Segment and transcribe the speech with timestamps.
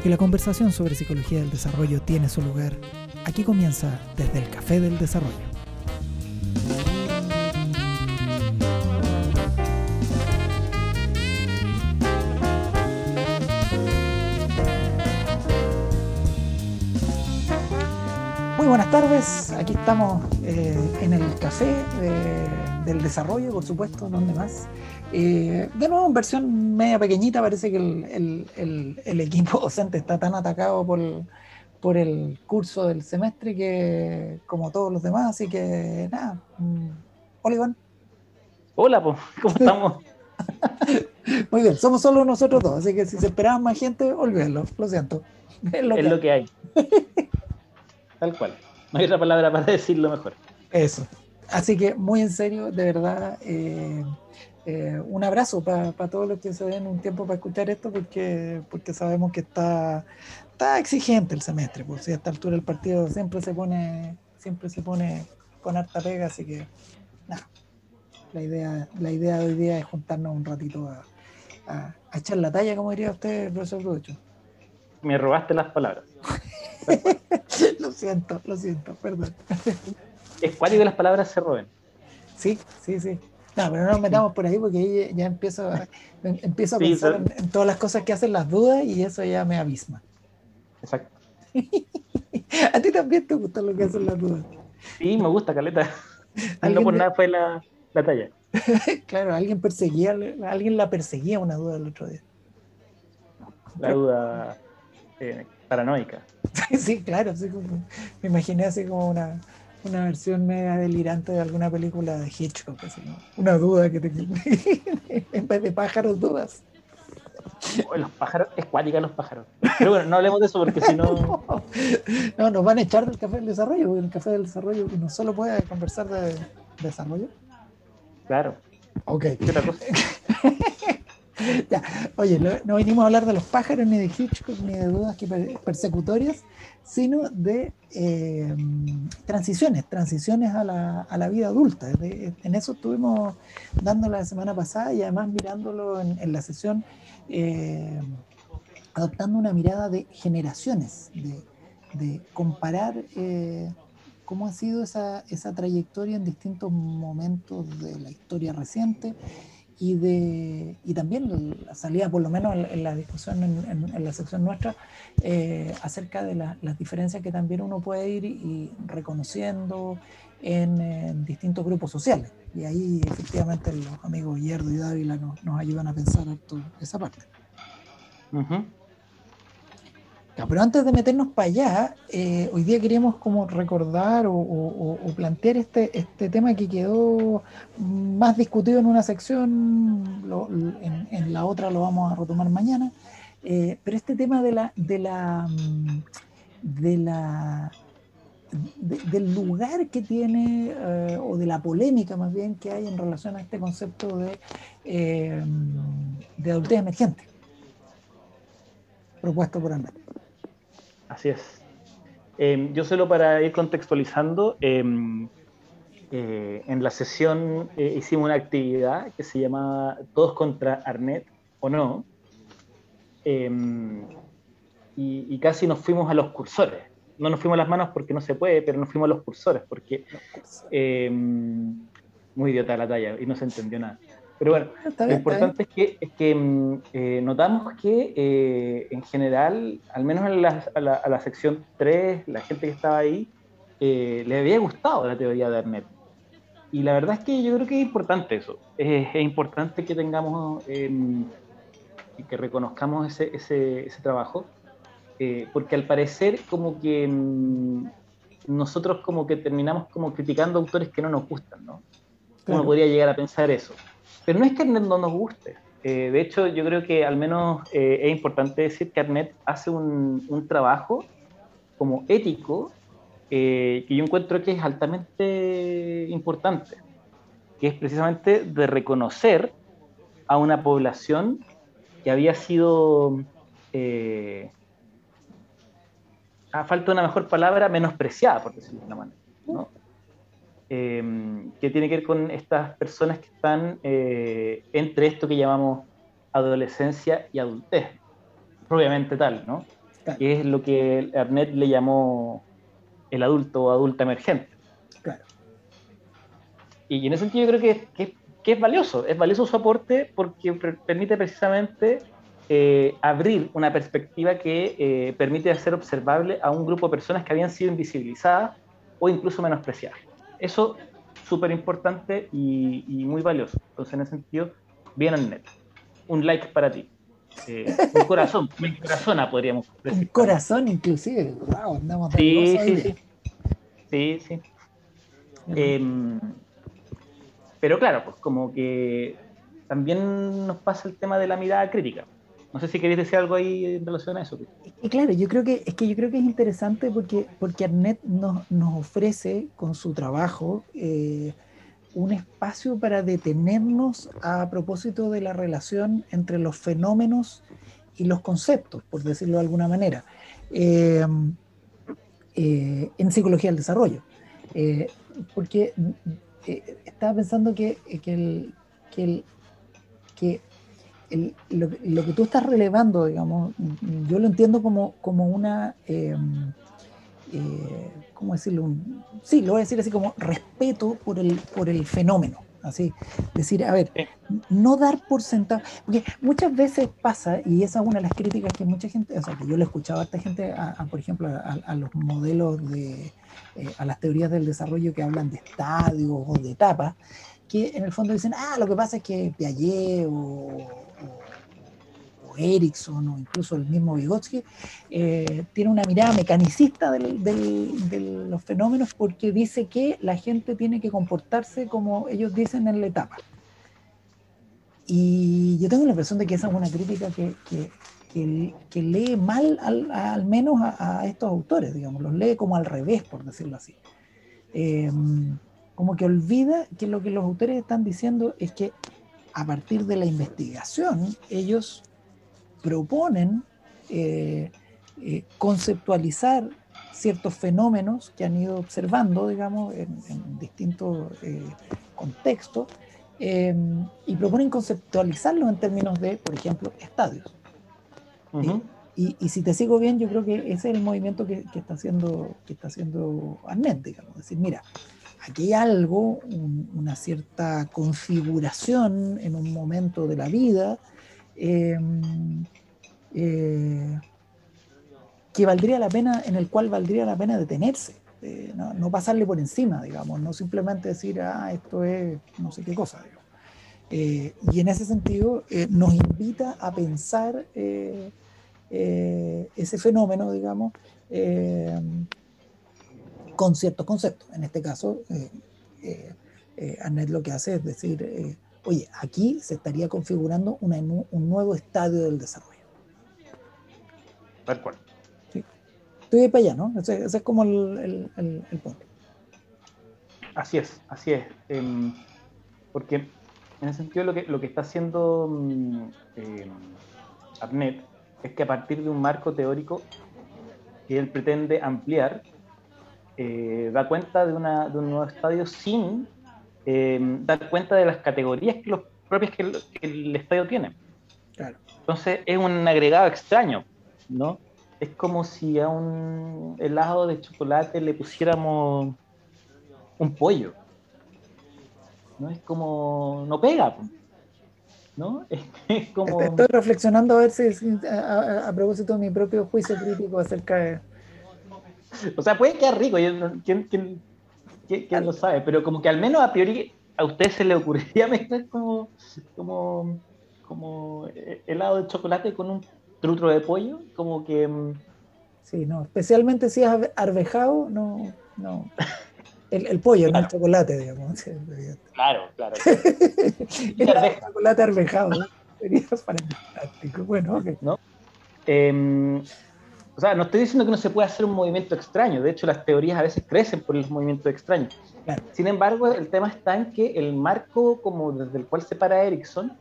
[0.00, 2.72] porque la conversación sobre psicología del desarrollo tiene su lugar.
[3.26, 5.34] Aquí comienza desde el Café del Desarrollo.
[18.56, 21.74] Muy buenas tardes, aquí estamos eh, en el Café
[22.86, 24.66] del Desarrollo, por supuesto, donde más.
[25.12, 30.86] Eh, de nuevo, en versión media pequeñita, parece que el, equipo docente está tan atacado
[30.86, 31.00] por,
[31.80, 36.40] por, el curso del semestre que como todos los demás, así que nada.
[36.58, 36.90] Mm,
[37.42, 37.76] hola Iván.
[38.76, 39.02] Hola,
[39.42, 40.02] ¿cómo estamos?
[41.50, 44.88] Muy bien, somos solo nosotros dos, así que si se esperaban más gente, olvídenlo, lo
[44.88, 45.22] siento.
[45.72, 46.46] Es lo, que, lo que hay.
[48.18, 48.56] Tal cual.
[48.92, 50.34] No hay otra palabra para decirlo mejor.
[50.70, 51.06] Eso.
[51.50, 54.04] Así que muy en serio, de verdad, eh,
[54.66, 58.60] eh, un abrazo para todos los que se den un tiempo para escuchar esto, porque,
[58.70, 60.04] porque sabemos que está,
[60.52, 64.68] está exigente el semestre, por si a esta altura el partido siempre se pone, siempre
[64.68, 65.26] se pone
[65.62, 66.66] con harta pega, así que
[67.26, 67.48] nada.
[68.32, 72.76] La idea, la idea de hoy día es juntarnos un ratito a, echar la talla,
[72.76, 74.16] como diría usted, profesor Rucho.
[75.02, 76.04] Me robaste las palabras.
[77.78, 79.34] lo siento, lo siento, perdón.
[80.40, 81.66] Es cuático que las palabras se roben.
[82.36, 83.18] Sí, sí, sí.
[83.56, 85.88] No, pero no nos metamos por ahí porque ahí ya empiezo a,
[86.22, 89.58] empiezo a pensar en, todas las cosas que hacen las dudas y eso ya me
[89.58, 90.02] abisma.
[90.82, 91.10] Exacto.
[92.72, 94.44] ¿A ti también te gusta lo que hacen las dudas?
[94.98, 95.90] Sí, me gusta, Caleta.
[96.62, 97.60] No por nada fue la,
[97.92, 98.30] la talla.
[99.06, 102.22] claro, alguien perseguía, alguien la perseguía una duda el otro día.
[103.80, 104.56] La duda
[105.18, 106.22] eh, paranoica.
[106.78, 107.34] sí, claro,
[108.22, 109.40] me imaginé así como una,
[109.84, 113.02] una versión media delirante de alguna película de Hitchcock, así,
[113.36, 114.10] una duda que te...
[115.32, 116.62] en vez de pájaros, dudas.
[117.96, 119.46] los pájaros, es cuática los pájaros.
[119.78, 121.44] Pero bueno, no hablemos de eso porque si no.
[122.38, 125.08] No, nos van a echar del café del desarrollo, porque el café del desarrollo no
[125.08, 126.34] solo puede conversar de,
[126.82, 127.28] desarrollo.
[128.26, 128.54] Claro.
[129.04, 129.22] Ok.
[129.38, 129.84] ¿Qué otra cosa?
[131.70, 131.82] ya.
[132.16, 135.16] Oye, no vinimos a hablar de los pájaros, ni de Hitchcock, ni de dudas
[135.64, 136.44] persecutorias,
[136.82, 138.56] sino de eh,
[139.24, 141.88] transiciones, transiciones a la, a la vida adulta.
[141.90, 143.34] en eso estuvimos
[143.82, 146.84] dando la semana pasada y además mirándolo en, la sesión,
[147.28, 148.00] eh,
[148.94, 153.72] adoptando una mirada de generaciones, de, comparar eh,
[154.24, 159.16] cómo ha sido esa, esa trayectoria en distintos momentos de la historia reciente
[159.80, 164.76] y, de, y también salía por lo menos en, la discusión en, la sección nuestra
[165.22, 169.98] eh, acerca de las diferencias que también uno puede ir y, reconociendo
[170.42, 172.30] en, distintos grupos sociales.
[172.54, 176.26] Y ahí efectivamente los amigos Yerdo y Dávila nos, nos ayudan a pensar
[176.78, 177.20] esa parte
[180.48, 185.96] pero antes de meternos para allá, eh, hoy día queríamos como recordar o, plantear este,
[185.98, 187.42] este tema que quedó
[187.78, 190.22] más discutido en una sección,
[191.10, 192.92] en, la otra lo vamos a retomar mañana,
[193.42, 195.48] eh, pero este tema de la, de la,
[196.62, 197.72] de la
[198.52, 203.36] del lugar que tiene, eh, o de la polémica más bien que hay en relación
[203.36, 204.38] a este concepto de,
[206.36, 207.24] de adultez emergente,
[209.20, 209.99] propuesto por Andrés.
[211.10, 211.60] Así es.
[212.38, 215.28] Em, yo solo para ir contextualizando, em,
[216.12, 221.26] eh, en la sesión eh, hicimos una actividad que se llamaba Todos contra Arnet
[221.58, 222.04] o no,
[223.24, 224.06] em,
[224.96, 226.84] y, casi nos fuimos a los cursores.
[227.18, 229.24] No nos fuimos a las manos porque no se puede, pero nos fuimos a los
[229.24, 230.04] cursores porque
[232.36, 233.98] muy idiota la talla y no se entendió nada.
[234.40, 234.68] Pero bueno,
[234.98, 240.24] lo importante es que, es que mm, eh, notamos que eh, en general, al menos
[240.30, 243.28] en la, a, la, sección 3, la gente que estaba ahí,
[243.80, 245.84] eh, le había gustado la teoría de Arnett.
[246.72, 248.58] Y la verdad es que yo creo que es importante eso.
[248.78, 251.26] Es, importante que tengamos em,
[252.16, 254.46] y que reconozcamos ese, ese, ese trabajo,
[255.52, 257.90] porque al parecer como que em,
[258.46, 261.82] nosotros como que terminamos como criticando autores que no nos gustan, ¿no?
[262.46, 263.74] Uno podría llegar a pensar eso.
[264.24, 265.56] Pero no es que Arnett no nos guste.
[265.82, 269.70] Eh, de hecho, yo creo que al menos eh, es importante decir que Arnett hace
[269.70, 271.04] un, trabajo
[271.78, 272.70] como ético
[273.30, 276.76] eh, que yo encuentro que es altamente importante,
[277.60, 279.52] que es precisamente de reconocer
[280.26, 281.40] a una población
[282.04, 283.20] que había sido,
[286.52, 289.16] a falta de una mejor palabra, menospreciada, por decirlo de una manera.
[289.46, 289.79] ¿no?
[290.72, 295.84] Em, que tiene que ver con estas personas que están eh, entre esto que llamamos
[296.32, 297.88] adolescencia y adultez,
[298.68, 299.64] propiamente tal, ¿no?
[300.16, 302.44] que es lo que Arnett le llamó
[303.10, 304.48] el adulto o adulta emergente.
[305.02, 305.24] Claro.
[306.88, 308.14] Y en ese sentido yo creo que,
[308.44, 310.52] que, es valioso, es valioso su aporte porque
[310.86, 311.98] permite precisamente
[312.48, 317.32] eh, abrir una perspectiva que eh, permite hacer observable a un grupo de personas que
[317.32, 318.56] habían sido invisibilizadas
[319.00, 320.09] o incluso menospreciadas.
[320.40, 320.76] Eso
[321.28, 323.58] súper importante y, muy valioso.
[323.70, 324.52] Entonces, en ese sentido,
[324.96, 325.46] bien Arnett.
[326.08, 326.90] Un like para ti.
[327.46, 330.02] Eh, un corazón, un corazón podríamos decir.
[330.02, 331.32] Un corazón, inclusive.
[331.46, 332.94] Wow, andamos sí, sí, sí,
[334.20, 334.20] sí.
[334.26, 334.40] Sí,
[335.56, 336.20] em,
[337.60, 339.16] pero claro, pues como que
[339.68, 342.06] también nos pasa el tema de la mirada crítica.
[342.52, 344.38] No sé si queréis decir algo ahí en relación a eso.
[344.90, 348.50] Claro, yo creo que es que yo creo que es interesante porque, porque Arnett nos,
[348.50, 351.32] nos ofrece con su trabajo eh,
[351.94, 357.44] un espacio para detenernos a propósito de la relación entre los fenómenos
[357.96, 360.04] y los conceptos, por decirlo de alguna manera,
[360.50, 361.06] eh,
[362.34, 364.02] eh, en psicología del desarrollo.
[365.34, 365.74] Porque
[366.84, 368.54] estaba pensando que, el,
[370.16, 370.40] que
[371.50, 373.52] lo, lo, que tú estás relevando, digamos,
[374.08, 376.16] yo lo entiendo como, como una eh,
[378.14, 378.74] ¿cómo decirlo?
[379.22, 382.38] sí, lo voy a decir así como respeto por el, por el fenómeno.
[382.62, 382.92] Así,
[383.34, 383.90] decir, a ver,
[384.50, 388.52] no dar por sentado, porque muchas veces pasa, y esa es una de las críticas
[388.52, 391.00] que mucha gente, o sea, que yo le he escuchado a esta gente, a, por
[391.00, 391.26] ejemplo,
[391.64, 393.14] a, los modelos de,
[393.56, 396.96] eh, a las teorías del desarrollo que hablan de estadios o de etapas,
[397.48, 400.68] que en el fondo dicen, ah, lo que pasa es que Piaget o
[402.40, 404.42] Erickson o incluso el mismo Vygotsky,
[404.90, 410.90] eh, tiene una mirada mecanicista de los fenómenos porque dice que la gente tiene que
[410.90, 413.16] comportarse como ellos dicen en la etapa.
[414.86, 417.34] Y yo tengo la impresión de que esa es una crítica que,
[418.12, 423.24] que, lee mal al, menos a, estos autores, digamos, los lee como al revés, por
[423.24, 423.76] decirlo así.
[424.52, 424.90] Eh,
[425.76, 428.72] como que olvida que lo que los autores están diciendo es que
[429.32, 431.84] a partir de la investigación ellos
[432.62, 433.42] proponen
[433.88, 434.50] eh,
[435.02, 436.48] eh, conceptualizar
[436.92, 441.42] ciertos fenómenos que han ido observando, digamos, en, distintos eh,
[441.94, 442.68] contextos,
[443.18, 447.34] y proponen conceptualizarlos en términos de, por ejemplo, estadios.
[448.96, 452.36] y, si te sigo bien, yo creo que ese es el movimiento que, está haciendo
[452.46, 454.62] que está haciendo Arnett, digamos, decir, mira,
[455.28, 456.20] aquí hay algo,
[456.74, 460.78] una cierta configuración en un momento de la vida,
[461.42, 462.44] Em,
[463.14, 463.98] eh,
[465.32, 469.38] que valdría la pena, en el cual valdría la pena detenerse, eh, no, pasarle por
[469.38, 473.02] encima, digamos, no simplemente decir, ah, esto es no sé qué cosa,
[473.88, 478.12] eh, y en ese sentido nos invita a pensar ese
[479.78, 480.74] fenómeno, digamos,
[483.34, 484.28] con ciertos conceptos.
[484.34, 485.00] En este caso,
[486.82, 492.18] Annette lo que hace es decir, oye, aquí se estaría configurando un nuevo estadio del
[492.18, 492.60] desarrollo.
[494.44, 494.76] Tal cual.
[495.32, 495.44] Sí.
[496.02, 496.72] Estoy para allá, ¿no?
[496.78, 498.10] Ese, es como el,
[498.62, 498.84] punto.
[500.34, 501.26] Así es, así es.
[501.48, 501.94] Em,
[502.72, 503.08] porque
[503.60, 506.48] en ese sentido lo que, lo que está haciendo um, es
[508.34, 509.82] que a partir de un marco teórico
[510.86, 512.22] que él pretende ampliar,
[513.16, 516.06] eh, da cuenta de, una, de un nuevo estadio sin
[516.72, 519.42] Em, dar cuenta de las categorías que los propios que
[519.82, 520.76] el, estadio tiene.
[521.80, 523.64] Entonces es un agregado extraño,
[524.08, 524.38] ¿no?
[524.78, 528.94] Es como si a un helado de chocolate le pusiéramos
[529.98, 530.52] un pollo.
[532.20, 532.30] ¿No?
[532.30, 533.24] Es como.
[533.26, 533.76] no pega.
[534.96, 535.26] ¿No?
[535.68, 536.20] Es, como...
[536.20, 537.48] Estoy reflexionando a ver si,
[537.90, 540.80] a, propósito de mi propio juicio crítico acerca de.
[542.16, 542.96] O sea, puede quedar rico.
[543.44, 544.00] ¿Quién, quién,
[544.88, 545.40] ¿Quién, lo sabe?
[545.40, 548.88] Pero como que al menos a priori a usted se le ocurriría mezclar como,
[549.34, 549.98] como,
[550.46, 551.08] como
[551.46, 552.64] helado de chocolate con un
[553.00, 554.46] trutro de pollo, como que...
[554.46, 554.74] Mm,
[555.42, 558.70] sí, no, especialmente si es arvejado, no, no.
[559.50, 561.24] El, pollo, no el chocolate, digamos.
[561.92, 562.54] Claro, claro.
[562.66, 565.10] el chocolate arvejado,
[565.58, 567.02] sería fantástico.
[567.02, 567.46] Bueno, ok.
[567.60, 567.80] ¿No?
[568.46, 569.22] Eh,
[570.00, 572.46] o sea, no estoy diciendo que no se pueda hacer un movimiento extraño, de hecho
[572.46, 574.66] las teorías a veces crecen por el movimiento extraño.
[575.32, 579.04] Sin embargo, el tema está en que el marco como desde el cual se para
[579.04, 579.52] Erickson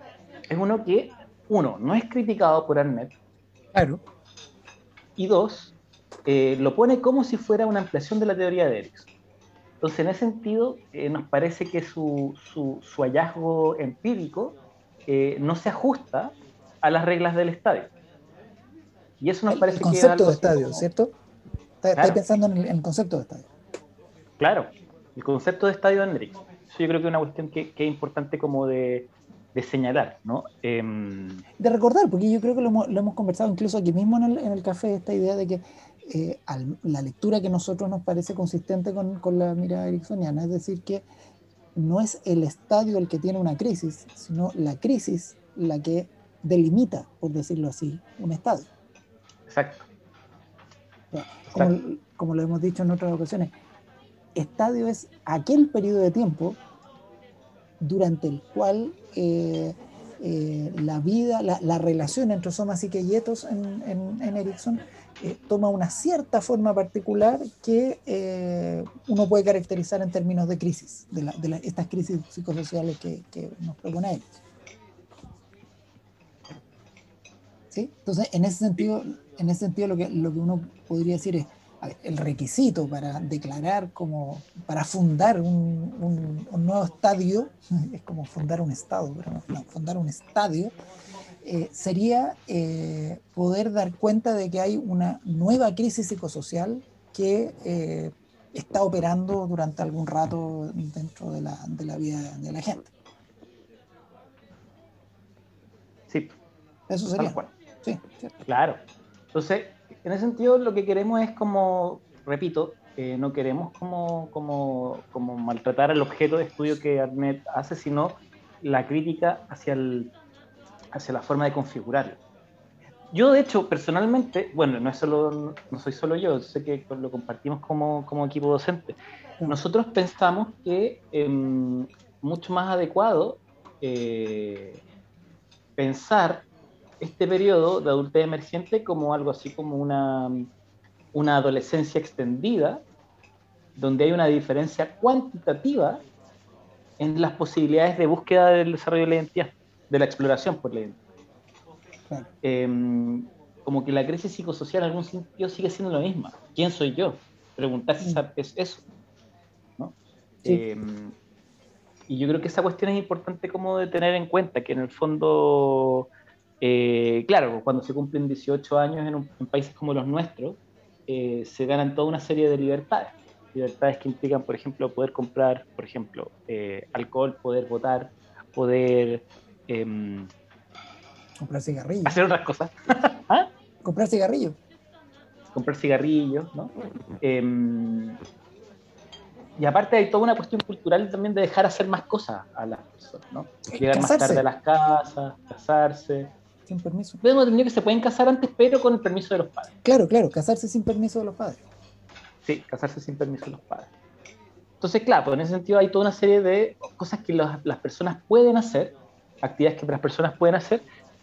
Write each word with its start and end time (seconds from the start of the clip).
es 0.50 0.58
uno 0.58 0.86
que, 0.86 1.12
uno, 1.50 1.76
no 1.78 1.94
es 1.94 2.06
criticado 2.06 2.66
por 2.66 2.80
Arnett. 2.80 3.12
Claro. 3.74 4.00
Y 5.18 5.28
dos, 5.28 5.76
eh, 6.26 6.56
lo 6.58 6.74
pone 6.74 7.02
como 7.02 7.26
si 7.26 7.36
fuera 7.36 7.68
una 7.68 7.82
ampliación 7.82 8.22
de 8.22 8.26
la 8.26 8.38
teoría 8.38 8.70
de 8.70 8.80
Erickson. 8.80 9.12
Entonces, 9.74 10.00
en 10.00 10.08
ese 10.08 10.20
sentido, 10.20 10.78
eh, 10.94 11.10
nos 11.10 11.28
parece 11.28 11.66
que 11.66 11.84
su, 11.84 12.34
su, 12.46 13.02
hallazgo 13.02 13.78
empírico 13.78 14.56
eh, 15.06 15.36
no 15.42 15.58
se 15.58 15.68
ajusta 15.68 16.32
a 16.80 16.90
las 16.90 17.04
reglas 17.04 17.36
del 17.36 17.50
estadio. 17.50 17.90
Y 19.22 19.30
eso 19.30 19.46
nos 19.46 19.56
el, 19.56 19.60
parece 19.60 19.78
el 19.78 19.84
concepto 19.84 20.26
de 20.28 20.34
estadio, 20.34 20.74
¿cierto? 20.74 21.12
Estás 21.84 22.12
pensando 22.12 22.48
en 22.48 22.58
el, 22.58 22.82
concepto 22.82 23.18
de 23.18 23.22
estadio. 23.24 23.46
Claro, 24.38 24.68
el 25.16 25.24
concepto 25.24 25.66
de 25.66 25.74
estadio 25.74 26.04
Hendrix. 26.04 26.34
Eso 26.34 26.78
yo 26.80 26.88
creo 26.88 27.02
que 27.02 27.08
es 27.08 27.10
una 27.10 27.20
cuestión 27.20 27.50
que, 27.50 27.74
es 27.76 27.88
importante 27.88 28.38
como 28.38 28.68
de, 28.68 29.08
señalar, 29.70 30.20
¿no? 30.24 30.46
Em, 30.62 31.28
de 31.58 31.70
recordar, 31.70 32.10
porque 32.10 32.32
yo 32.32 32.40
creo 32.40 32.56
que 32.56 32.62
lo 32.62 32.70
hemos, 32.70 33.14
conversado 33.14 33.52
incluso 33.52 33.78
aquí 33.78 33.92
mismo 33.92 34.18
en 34.18 34.40
el, 34.40 34.64
café, 34.64 34.96
esta 34.96 35.14
idea 35.14 35.36
de 35.36 35.48
que 35.48 35.62
eh, 36.14 36.40
la 36.84 37.02
lectura 37.02 37.42
que 37.42 37.48
a 37.48 37.52
nosotros 37.52 37.90
nos 37.90 38.02
parece 38.04 38.34
consistente 38.34 38.94
con, 38.94 39.20
con 39.20 39.38
la 39.38 39.56
mirada 39.56 39.90
ericksoniana, 39.90 40.44
es 40.44 40.50
decir, 40.50 40.82
que 40.82 41.04
no 41.76 42.00
es 42.00 42.22
el 42.26 42.44
estadio 42.44 42.98
el 42.98 43.08
que 43.08 43.20
tiene 43.20 43.40
una 43.40 43.58
crisis, 43.58 44.08
sino 44.16 44.52
la 44.56 44.80
crisis 44.80 45.36
la 45.56 45.82
que 45.82 46.08
delimita, 46.44 47.06
por 47.20 47.32
decirlo 47.32 47.68
así, 47.68 48.00
un 48.20 48.32
estadio. 48.32 48.66
Exacto. 49.50 49.84
Como, 52.16 52.36
lo 52.36 52.42
hemos 52.44 52.62
dicho 52.62 52.84
en 52.84 52.92
otras 52.92 53.12
ocasiones, 53.12 53.50
estadio 54.36 54.88
es 54.88 55.08
aquel 55.26 55.70
periodo 55.70 56.00
de 56.02 56.12
tiempo 56.12 56.56
durante 57.80 58.28
el 58.28 58.42
cual 58.54 58.94
eh, 59.16 59.74
eh, 60.22 60.72
la 60.76 61.00
vida, 61.00 61.42
la, 61.42 61.78
relación 61.80 62.30
entre 62.30 62.52
Soma 62.52 62.76
y 62.80 62.90
Quietos 62.90 63.46
en, 63.46 64.22
en, 64.22 64.38
Erickson 64.38 64.80
eh, 65.24 65.38
toma 65.48 65.70
una 65.70 65.90
cierta 65.90 66.42
forma 66.42 66.76
particular 66.76 67.40
que 67.64 68.86
uno 69.08 69.28
puede 69.28 69.44
caracterizar 69.44 70.02
en 70.02 70.12
términos 70.12 70.48
de 70.48 70.58
crisis, 70.60 71.08
de, 71.10 71.62
estas 71.64 71.88
crisis 71.88 72.20
psicosociales 72.30 73.00
que, 73.00 73.24
que 73.32 73.50
nos 73.62 73.76
propone 73.78 74.16
él. 74.16 74.22
¿Sí? 77.80 77.92
Entonces, 78.00 78.30
en 78.34 78.46
ese 78.46 78.58
sentido, 78.58 79.04
en 79.38 79.50
ese 79.50 79.62
sentido 79.62 79.88
lo 79.88 79.98
que, 79.98 80.10
lo 80.10 80.34
que 80.34 80.40
uno 80.40 80.62
podría 80.88 81.16
decir 81.16 81.36
es, 81.36 81.46
el 82.04 82.18
requisito 82.18 82.88
para 82.88 83.20
declarar 83.20 83.92
como, 83.94 84.42
para 84.66 84.84
fundar 84.84 85.40
un, 85.40 86.46
nuevo 86.52 86.84
estadio, 86.84 87.50
es 87.94 88.02
como 88.02 88.26
fundar 88.26 88.62
un 88.62 88.72
estado, 88.72 89.14
pero 89.16 89.42
no, 89.48 89.64
fundar 89.64 89.98
un 89.98 90.10
estadio, 90.10 90.72
eh, 91.46 91.70
sería 91.72 92.36
eh, 92.48 93.22
poder 93.34 93.72
dar 93.72 93.94
cuenta 93.94 94.34
de 94.34 94.50
que 94.50 94.60
hay 94.60 94.78
una 94.78 95.22
nueva 95.24 95.74
crisis 95.74 96.08
psicosocial 96.08 96.84
que 97.14 97.56
eh, 97.64 98.12
está 98.54 98.84
operando 98.84 99.48
durante 99.48 99.82
algún 99.82 100.06
rato 100.06 100.70
dentro 100.74 101.32
de 101.32 101.42
la, 101.42 101.58
de 101.68 101.86
la 101.86 101.98
vida 101.98 102.38
de 102.38 102.52
la 102.52 102.62
gente. 102.62 102.92
Sí. 106.08 106.28
Eso 106.90 107.08
sería. 107.08 107.34
Sí, 107.82 108.00
claro. 108.46 108.78
Entonces, 109.28 109.68
en 110.04 110.12
ese 110.12 110.22
sentido 110.22 110.58
lo 110.58 110.74
que 110.74 110.86
queremos 110.86 111.22
es 111.22 111.32
como, 111.32 112.02
repito, 112.26 112.74
eh, 112.98 113.18
no 113.18 113.32
queremos 113.32 113.72
como, 113.78 114.30
como, 114.32 115.00
como, 115.12 115.38
maltratar 115.38 115.92
al 115.92 116.02
objeto 116.02 116.38
de 116.38 116.46
estudio 116.46 116.80
que 116.80 117.00
Arnet 117.00 117.44
hace, 117.54 117.76
sino 117.76 118.16
la 118.62 118.88
crítica 118.88 119.42
hacia, 119.50 119.74
el, 119.74 120.12
hacia 120.92 121.14
la 121.14 121.22
forma 121.22 121.46
de 121.46 121.54
configurarlo. 121.54 122.16
Yo, 123.12 123.32
de 123.32 123.40
hecho, 123.40 123.68
personalmente, 123.68 124.52
bueno, 124.54 124.80
no, 124.80 124.90
es 124.90 124.98
solo, 124.98 125.56
no 125.72 125.80
soy 125.80 125.94
solo 125.94 126.16
yo, 126.16 126.40
sé 126.40 126.64
que 126.64 126.86
lo 126.90 127.10
compartimos 127.10 127.60
como, 127.60 128.06
como 128.06 128.26
equipo 128.26 128.52
docente. 128.52 128.96
Nosotros 129.40 129.88
pensamos 129.88 130.50
que 130.64 131.02
em, 131.12 131.88
mucho 132.22 132.54
más 132.54 132.70
adecuado 132.70 133.38
eh, 133.82 134.78
pensar 135.74 136.44
este 137.00 137.28
periodo 137.28 137.82
de 137.82 137.90
adultez 137.90 138.24
emergente 138.24 138.84
como 138.84 139.14
algo 139.14 139.32
así 139.32 139.52
como 139.52 139.78
una, 139.78 140.30
una 141.14 141.38
adolescencia 141.38 142.00
extendida, 142.00 142.82
donde 143.76 144.06
hay 144.06 144.12
una 144.12 144.26
diferencia 144.26 144.96
cuantitativa 144.98 146.00
en 146.98 147.22
las 147.22 147.32
posibilidades 147.34 147.98
de 147.98 148.06
búsqueda 148.06 148.50
del 148.50 148.74
desarrollo 148.74 149.04
de 149.04 149.10
la 149.10 149.16
identidad, 149.16 149.50
de 149.90 150.00
la 150.00 150.06
exploración 150.06 150.58
por 150.58 150.74
la 150.74 150.82
identidad. 150.82 152.28
Em, 152.42 153.26
como 153.64 153.86
que 153.86 153.92
la 153.92 154.06
crisis 154.06 154.32
psicosocial 154.32 154.84
en 154.84 154.90
algún 154.90 155.04
sentido 155.04 155.48
sigue 155.48 155.70
siendo 155.70 155.94
la 155.94 156.00
misma. 156.00 156.34
¿Quién 156.56 156.72
soy 156.72 156.94
yo? 156.94 157.14
Preguntarse 157.56 158.14
mm. 158.14 158.26
es 158.36 158.54
eso. 158.58 158.82
Em, 160.44 161.12
y 162.08 162.18
yo 162.18 162.28
creo 162.28 162.42
que 162.42 162.48
esa 162.48 162.64
cuestión 162.64 162.92
es 162.92 162.98
importante 162.98 163.50
como 163.50 163.78
de 163.78 163.88
tener 163.88 164.16
en 164.16 164.26
cuenta, 164.26 164.62
que 164.64 164.74
en 164.74 164.80
el 164.80 164.90
fondo 164.90 166.08
eh, 166.62 167.26
claro, 167.28 167.62
cuando 167.64 167.84
se 167.84 167.94
cumplen 167.94 168.28
18 168.28 168.78
años 168.78 169.26
en, 169.40 169.48
países 169.48 169.74
como 169.74 169.94
los 169.94 170.06
nuestros, 170.06 170.56
eh, 171.08 171.44
se 171.46 171.66
ganan 171.66 171.96
toda 171.96 172.08
una 172.08 172.20
serie 172.20 172.50
de 172.50 172.58
libertades. 172.58 173.10
Libertades 173.54 173.98
que 173.98 174.10
implican, 174.10 174.44
por 174.44 174.56
ejemplo, 174.56 174.94
poder 174.94 175.12
comprar, 175.12 175.66
por 175.76 175.86
ejemplo, 175.86 176.32
eh, 176.48 176.88
alcohol, 176.94 177.38
poder 177.42 177.66
votar, 177.66 178.12
poder... 178.54 179.24
Em, 179.68 180.28
comprar 181.38 181.62
cigarrillos. 181.62 182.06
Hacer 182.06 182.26
otras 182.26 182.42
cosas. 182.42 182.72
¿Ah? 183.30 183.50
Comprar 183.82 184.08
cigarrillos. 184.08 184.54
Comprar 185.54 185.78
cigarrillos, 185.78 186.54
¿no? 186.54 186.70
Em, 187.22 188.16
y 189.58 189.66
aparte 189.66 189.98
hay 189.98 190.12
toda 190.12 190.24
una 190.24 190.36
cuestión 190.36 190.62
cultural 190.62 191.10
también 191.10 191.34
de 191.34 191.42
dejar 191.42 191.66
hacer 191.66 191.88
más 191.88 192.04
cosas 192.04 192.44
a 192.54 192.66
las 192.66 192.80
personas, 192.80 193.28
¿no? 193.32 193.46
Llegar 193.78 194.00
más 194.00 194.18
tarde 194.18 194.40
a 194.40 194.44
las 194.44 194.62
casas, 194.62 195.34
casarse 195.48 196.30
sin 196.70 196.80
permiso. 196.80 197.18
Entendido 197.22 197.64
que 197.66 197.70
se 197.70 197.82
pueden 197.82 198.00
casar 198.00 198.30
antes, 198.30 198.50
pero 198.56 198.80
con 198.80 198.94
el 198.94 199.00
permiso 199.00 199.34
de 199.34 199.40
los 199.40 199.48
padres. 199.48 199.74
Claro, 199.84 200.08
claro, 200.08 200.30
casarse 200.30 200.68
sin 200.68 200.84
permiso 200.84 201.20
de 201.20 201.26
los 201.26 201.36
padres. 201.36 201.60
Sí, 202.46 202.64
casarse 202.68 203.00
sin 203.00 203.16
permiso 203.18 203.46
de 203.46 203.52
los 203.52 203.62
padres. 203.62 203.90
Entonces, 204.76 205.04
claro, 205.04 205.26
pues 205.26 205.34
en 205.34 205.42
ese 205.42 205.52
sentido 205.52 205.80
hay 205.80 205.92
toda 205.92 206.06
una 206.06 206.14
serie 206.14 206.42
de 206.42 206.78
cosas 206.96 207.20
que 207.20 207.34
las 207.34 207.78
personas 207.80 208.24
pueden 208.28 208.56
hacer, 208.56 208.96
actividades 209.42 209.80
que 209.80 209.86
las 209.86 210.00
personas 210.00 210.38
pueden 210.38 210.56
hacer, 210.56 210.82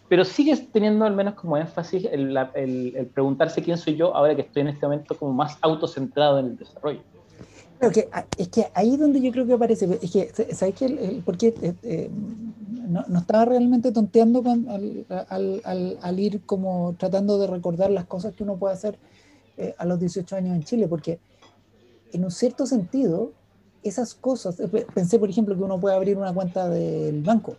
pero 0.09 0.23
sigues 0.23 0.71
teniendo 0.71 1.05
al 1.05 1.15
menos 1.15 1.33
como 1.33 1.57
énfasis 1.57 2.05
el, 2.11 3.09
preguntarse 3.13 3.63
quién 3.63 3.77
soy 3.77 3.95
yo 3.95 4.15
ahora 4.15 4.35
que 4.35 4.43
estoy 4.43 4.61
en 4.61 4.69
este 4.69 4.85
momento 4.85 5.17
como 5.17 5.33
más 5.33 5.57
autocentrado 5.61 6.39
en 6.39 6.45
el 6.47 6.57
desarrollo. 6.57 7.01
que, 7.93 8.07
ah, 8.11 8.25
es 8.37 8.47
que 8.49 8.67
ahí 8.73 8.93
es 8.93 8.99
donde 8.99 9.21
yo 9.21 9.31
creo 9.31 9.47
que 9.47 9.53
aparece, 9.53 9.99
es 10.01 10.11
que, 10.11 10.53
¿sabes 10.53 10.75
qué? 10.75 10.85
El, 10.85 11.21
porque 11.25 11.53
eh, 11.61 11.73
eh, 11.83 12.09
no, 12.87 13.19
estaba 13.19 13.45
realmente 13.45 13.91
tonteando 13.91 14.43
al, 15.29 16.19
ir 16.19 16.41
como 16.45 16.95
tratando 16.97 17.37
de 17.37 17.47
recordar 17.47 17.91
las 17.91 18.05
cosas 18.05 18.33
que 18.33 18.43
uno 18.43 18.57
puede 18.57 18.73
hacer 18.73 18.97
eh, 19.57 19.75
a 19.77 19.85
los 19.85 19.99
18 19.99 20.35
años 20.35 20.55
en 20.55 20.63
Chile, 20.63 20.87
porque 20.87 21.19
en 22.13 22.23
un 22.23 22.31
cierto 22.31 22.65
sentido, 22.65 23.31
esas 23.83 24.15
cosas, 24.15 24.59
eh, 24.59 24.87
pensé 24.93 25.19
por 25.19 25.29
ejemplo 25.29 25.55
que 25.55 25.63
uno 25.63 25.79
puede 25.79 25.95
abrir 25.95 26.17
una 26.17 26.33
cuenta 26.33 26.69
del 26.69 27.21
banco, 27.23 27.57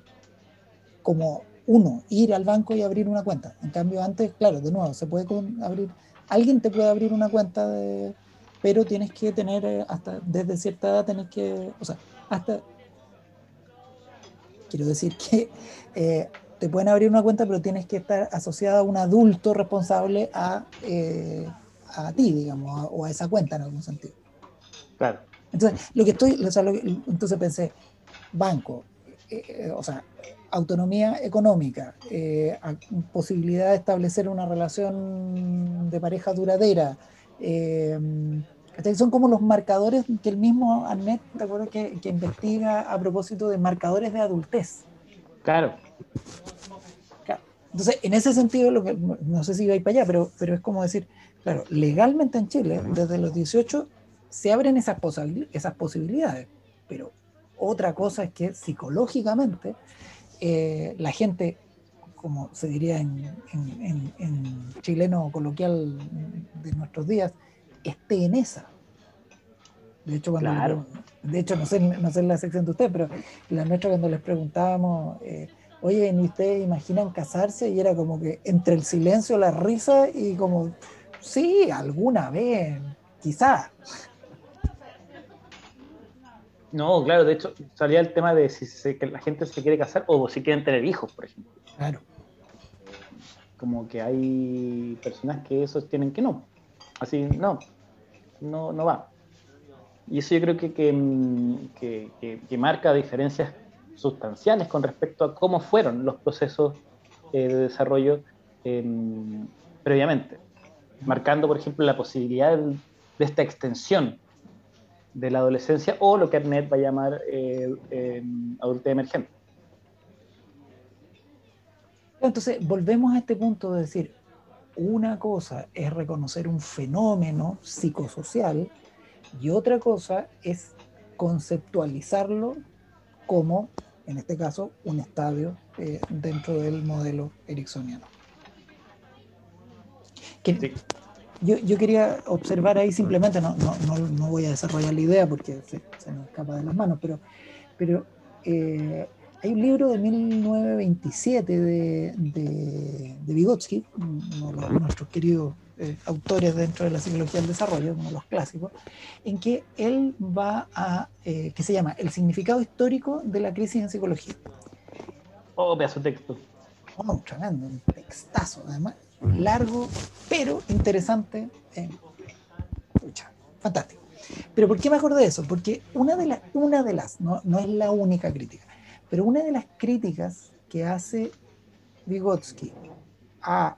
como 1.03 1.43
uno, 1.67 2.03
ir 2.09 2.33
al 2.35 2.45
banco 2.45 2.75
y 2.75 2.83
abrir 2.83 3.09
una 3.09 3.23
cuenta. 3.23 3.57
En 3.63 3.71
cambio, 3.71 4.03
antes, 4.03 4.33
claro, 4.39 4.61
de 4.61 4.73
nuevo, 4.73 4.95
se 4.95 5.07
puede 5.07 5.27
abrir, 5.63 5.91
alguien 6.29 6.61
te 6.61 6.71
puede 6.71 6.89
abrir 6.89 7.13
una 7.13 7.29
cuenta, 7.29 7.69
de, 7.69 8.15
pero 8.63 8.85
tienes 8.85 9.13
que 9.13 9.33
tener, 9.33 9.65
eh, 9.65 9.85
hasta 9.87 10.21
desde 10.21 10.57
cierta 10.57 10.89
edad, 10.89 11.05
tienes 11.05 11.29
que, 11.29 11.73
o 11.79 11.85
sea, 11.85 11.97
hasta 12.31 12.61
Quiero 14.69 14.87
decir 14.87 15.17
que 15.17 15.51
eh, 15.95 16.29
te 16.59 16.69
pueden 16.69 16.89
abrir 16.89 17.09
una 17.09 17.23
cuenta, 17.23 17.47
pero 17.47 17.61
tienes 17.61 17.87
que 17.87 17.97
estar 17.99 18.29
asociado 18.33 18.79
a 18.79 18.83
un 18.83 18.97
adulto 18.97 19.55
responsable 19.55 20.31
a, 20.33 20.65
eh, 20.83 21.47
a 21.95 22.13
ti, 22.13 22.33
digamos, 22.33 22.89
o 22.91 23.05
a 23.05 23.11
esa 23.11 23.29
cuenta 23.29 23.57
en 23.57 23.63
algún 23.63 23.83
sentido. 23.83 24.15
Claro. 24.97 25.21
Entonces, 25.53 25.89
lo 25.95 26.05
que 26.05 26.11
estoy, 26.11 26.33
entonces 27.07 27.39
pensé, 27.39 27.73
banco, 28.33 28.85
eh, 29.31 29.73
o 29.75 29.83
sea, 29.83 30.05
autonomía 30.51 31.19
económica, 31.23 31.95
posibilidad 33.13 33.71
de 33.71 33.77
establecer 33.77 34.29
una 34.29 34.47
relación 34.47 35.91
de 35.91 36.01
pareja 36.01 36.33
duradera, 36.33 36.99
son 38.95 39.11
como 39.11 39.29
los 39.29 39.41
marcadores 39.41 40.05
que 40.23 40.29
el 40.29 40.37
mismo 40.37 40.87
Arnett, 40.87 41.21
recuerdo 41.35 41.69
que, 41.69 41.99
que 42.01 42.09
investiga 42.09 42.81
a 42.81 42.99
propósito 42.99 43.49
de 43.49 43.59
marcadores 43.59 44.13
de 44.13 44.21
adultez. 44.21 44.85
Claro. 45.43 45.75
Entonces, 47.73 47.99
en 48.03 48.15
ese 48.15 48.33
sentido, 48.33 48.71
lo 48.71 48.83
que, 48.83 48.95
no 48.95 49.45
sé 49.45 49.55
si 49.55 49.65
ir 49.65 49.83
para 49.83 49.99
allá, 49.99 50.07
pero, 50.07 50.31
pero 50.39 50.55
es 50.55 50.61
como 50.61 50.83
decir, 50.83 51.07
claro, 51.43 51.65
legalmente 51.69 52.39
en 52.39 52.49
Chile, 52.49 52.81
desde 52.95 53.19
los 53.19 53.35
18, 53.35 53.87
se 54.31 54.53
abren 54.53 54.77
esas, 54.77 54.99
esas 55.53 55.75
posibilidades, 55.75 56.49
pero 56.89 57.13
otra 57.59 57.95
cosa 57.95 58.25
es 58.25 58.33
que 58.33 58.55
psicológicamente 58.55 59.75
eh, 60.41 60.95
la 60.99 61.13
gente, 61.13 61.57
como 62.17 62.51
se 62.53 62.69
diría 62.69 62.99
en, 62.99 63.33
en, 63.53 64.13
en, 64.19 64.75
chileno 64.81 65.31
coloquial 65.31 65.99
de 66.63 66.73
nuestros 66.73 67.07
días, 67.07 67.33
esté 67.89 68.25
en 68.25 68.35
esa. 68.35 68.67
De 70.05 70.17
hecho, 70.17 70.33
cuando 70.33 70.87
de 71.23 71.39
hecho 71.41 71.57
no 71.57 71.67
sé, 71.67 71.81
no 71.81 72.11
sé 72.11 72.21
en 72.21 72.29
la 72.29 72.39
sección 72.39 72.65
de 72.65 72.71
usted, 72.71 72.91
pero 72.91 73.09
la 73.51 73.65
nuestra 73.65 73.91
cuando 73.91 74.09
les 74.09 74.21
preguntábamos 74.21 75.21
eh, 75.23 75.49
oye, 75.81 76.11
¿y 76.13 76.21
ustedes 76.21 76.65
imaginan 76.65 77.11
casarse? 77.11 77.69
Y 77.69 77.81
era 77.81 77.95
como 77.95 78.21
que 78.21 78.41
entre 78.45 78.75
el 78.75 78.83
silencio, 78.83 79.39
la 79.39 79.51
risa 79.51 80.09
y 80.13 80.35
como, 80.35 80.75
sí, 81.21 81.71
alguna 81.71 82.31
vez, 82.31 82.81
quizás. 83.23 83.71
No, 86.71 87.03
claro, 87.03 87.25
de 87.25 87.33
hecho 87.33 87.55
salía 87.75 88.01
el 88.01 88.13
tema 88.13 88.35
de 88.35 88.49
si 88.51 88.67
la 89.01 89.21
gente 89.21 89.47
se 89.47 89.63
quiere 89.63 89.79
casar 89.79 90.05
o 90.07 90.29
si 90.29 90.43
quieren 90.43 90.65
tener 90.65 90.85
hijos, 90.85 91.13
por 91.13 91.25
ejemplo. 91.25 91.53
Claro. 91.77 92.01
Como 93.57 93.89
que 93.89 94.03
hay 94.03 94.99
personas 95.03 95.47
que 95.47 95.63
esos 95.63 95.89
tienen 95.89 96.13
que 96.13 96.21
no. 96.21 96.45
Así, 97.01 97.23
no, 97.23 97.59
no, 98.41 98.73
no 98.73 98.85
va. 98.85 99.11
Y 100.11 100.19
eso 100.19 100.35
yo 100.35 100.41
creo 100.41 100.57
que, 100.57 100.73
que, 100.73 102.59
marca 102.59 102.93
diferencias 102.95 103.53
sustanciales 103.95 104.69
con 104.69 104.83
respecto 104.83 105.25
a 105.25 105.35
cómo 105.35 105.61
fueron 105.61 106.05
los 106.05 106.17
procesos 106.17 106.75
eh, 107.33 107.49
de 107.49 107.57
desarrollo 107.57 108.21
em, 108.65 109.47
previamente, 109.83 110.39
marcando, 111.05 111.47
por 111.47 111.59
ejemplo, 111.59 111.85
la 111.85 111.97
posibilidad 111.97 112.57
de, 112.57 112.77
esta 113.19 113.43
extensión 113.43 114.19
de 115.13 115.31
la 115.31 115.41
adolescencia 115.41 115.97
o 115.99 116.17
lo 116.17 116.31
que 116.31 116.37
Arnett 116.37 116.73
va 116.73 116.77
a 116.77 116.81
llamar 116.81 117.21
eh, 117.31 117.75
em, 117.91 118.57
adultez 118.61 118.93
emergente. 118.93 119.31
Entonces, 122.21 122.67
volvemos 122.67 123.15
a 123.15 123.19
este 123.19 123.37
punto 123.37 123.73
de 123.73 123.83
decir, 123.83 124.15
una 124.79 125.19
cosa 125.19 125.67
es 125.75 125.93
reconocer 125.93 126.47
un 126.47 126.61
fenómeno 126.61 127.59
psicosocial 127.63 128.71
y 129.41 129.51
otra 129.51 129.81
cosa 129.81 130.29
es 130.45 130.73
conceptualizarlo 131.17 132.57
como, 133.27 133.69
en 134.07 134.19
este 134.19 134.37
caso, 134.37 134.71
un 134.85 135.01
estadio 135.01 135.57
eh, 135.79 136.01
dentro 136.09 136.61
del 136.61 136.85
modelo 136.85 137.33
ericksoniano. 137.49 138.07
yo, 141.41 141.77
quería 141.77 142.19
observar 142.27 142.79
ahí 142.79 142.93
simplemente, 142.93 143.41
no, 143.41 143.57
voy 144.31 144.47
a 144.47 144.51
desarrollar 144.51 144.95
la 144.95 145.01
idea 145.01 145.29
porque 145.29 145.61
se, 145.67 146.13
me 146.13 146.23
escapa 146.23 146.55
de 146.55 146.63
las 146.63 146.75
manos, 146.75 146.99
pero, 147.03 147.19
pero 147.77 148.07
eh, 148.45 149.09
hay 149.43 149.53
un 149.53 149.63
libro 149.63 149.91
de 149.91 149.99
1927 149.99 151.61
de, 151.61 152.13
de, 152.17 153.35
Vygotsky, 153.35 153.85
uno 153.97 154.69
de 154.69 154.81
nuestros 154.81 155.09
queridos 155.11 155.55
eh, 155.79 155.97
autores 156.07 156.57
dentro 156.57 156.87
de 156.87 156.91
la 156.91 156.99
psicología 156.99 157.41
del 157.41 157.49
desarrollo, 157.49 157.95
uno 157.95 158.05
de 158.05 158.13
los 158.13 158.25
clásicos, 158.25 158.73
en 159.25 159.39
que 159.39 159.63
él 159.77 160.15
va 160.21 160.69
a, 160.75 161.09
eh, 161.25 161.53
que 161.55 161.63
se 161.63 161.73
llama 161.73 161.93
El 161.99 162.11
significado 162.11 162.61
histórico 162.61 163.23
de 163.25 163.41
la 163.41 163.55
crisis 163.55 163.83
en 163.83 163.91
psicología. 163.91 164.35
Oh, 165.55 165.77
pedazo 165.77 166.01
de 166.01 166.13
texto. 166.13 166.37
Oh, 166.97 167.23
tremendo, 167.25 167.67
un 167.67 167.81
textazo, 167.95 168.65
además, 168.67 168.95
largo, 169.37 169.89
pero 170.29 170.63
interesante. 170.69 171.49
Eh, 171.77 171.89
fantástico. 173.61 174.03
Pero 174.55 174.69
¿por 174.69 174.81
qué 174.81 174.91
me 174.91 174.97
acordé 174.97 175.23
de 175.23 175.27
eso? 175.27 175.45
Porque 175.45 175.83
una 175.95 176.17
de, 176.17 176.27
las, 176.27 176.41
una 176.55 176.83
de 176.83 176.93
las, 176.93 177.21
no, 177.21 177.41
no 177.45 177.59
es 177.59 177.69
la 177.69 177.91
única 177.91 178.33
crítica, 178.33 178.65
pero 179.11 179.25
una 179.25 179.43
de 179.43 179.53
las 179.53 179.67
críticas 179.79 180.53
que 180.69 180.85
hace 180.85 181.31
Vygotsky 182.07 182.73
a 183.43 183.77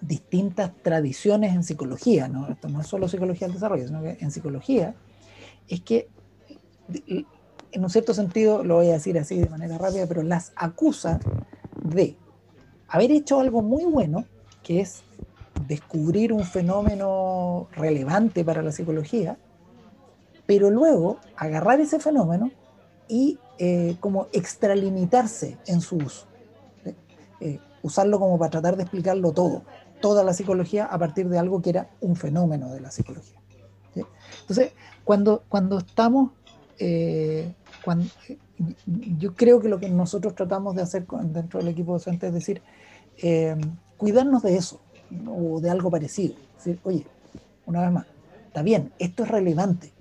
distintas 0.00 0.72
tradiciones 0.82 1.54
en 1.54 1.62
psicología, 1.62 2.28
¿no? 2.28 2.48
esto 2.48 2.68
no 2.68 2.80
es 2.80 2.86
solo 2.86 3.08
psicología 3.08 3.46
del 3.46 3.54
desarrollo, 3.54 3.86
sino 3.86 4.02
que 4.02 4.18
en 4.20 4.30
psicología, 4.30 4.94
es 5.68 5.80
que 5.80 6.08
en 7.72 7.82
un 7.82 7.90
cierto 7.90 8.14
sentido, 8.14 8.62
lo 8.64 8.76
voy 8.76 8.90
a 8.90 8.94
decir 8.94 9.18
así 9.18 9.38
de 9.38 9.48
manera 9.48 9.78
rápida, 9.78 10.06
pero 10.06 10.22
las 10.22 10.52
acusa 10.56 11.18
de 11.82 12.16
haber 12.88 13.10
hecho 13.10 13.40
algo 13.40 13.62
muy 13.62 13.84
bueno, 13.84 14.24
que 14.62 14.80
es 14.80 15.02
descubrir 15.66 16.32
un 16.32 16.44
fenómeno 16.44 17.68
relevante 17.72 18.44
para 18.44 18.62
la 18.62 18.72
psicología, 18.72 19.36
pero 20.46 20.70
luego 20.70 21.18
agarrar 21.36 21.80
ese 21.80 21.98
fenómeno 21.98 22.50
y 23.08 23.38
eh, 23.58 23.96
como 24.00 24.28
extralimitarse 24.32 25.56
en 25.66 25.80
su 25.80 25.96
uso. 25.96 26.26
Eh, 27.40 27.58
usarlo 27.82 28.18
como 28.18 28.38
para 28.38 28.50
tratar 28.50 28.76
de 28.76 28.82
explicarlo 28.82 29.32
todo, 29.32 29.62
toda 30.00 30.24
la 30.24 30.32
psicología 30.32 30.86
a 30.86 30.98
partir 30.98 31.28
de 31.28 31.38
algo 31.38 31.62
que 31.62 31.70
era 31.70 31.90
un 32.00 32.16
fenómeno 32.16 32.72
de 32.72 32.80
la 32.80 32.90
psicología. 32.90 33.40
Entonces, 34.40 34.72
cuando, 35.04 35.42
cuando 35.48 35.78
estamos, 35.78 36.32
eh, 36.78 37.54
cuando, 37.84 38.06
yo 39.18 39.34
creo 39.34 39.60
que 39.60 39.68
lo 39.68 39.80
que 39.80 39.88
nosotros 39.88 40.34
tratamos 40.34 40.76
de 40.76 40.82
hacer 40.82 41.06
dentro 41.06 41.58
del 41.60 41.68
equipo 41.68 41.92
docente 41.94 42.26
es 42.26 42.34
decir, 42.34 42.62
cuidarnos 43.96 44.42
de 44.42 44.56
eso 44.56 44.80
o 45.26 45.60
de 45.60 45.70
algo 45.70 45.90
parecido. 45.90 46.34
decir, 46.56 46.78
oye, 46.84 47.06
una 47.64 47.80
vez 47.80 47.92
más, 47.92 48.06
está 48.46 48.62
bien, 48.62 48.92
esto 48.98 49.22
es 49.22 49.30
relevante, 49.30 49.92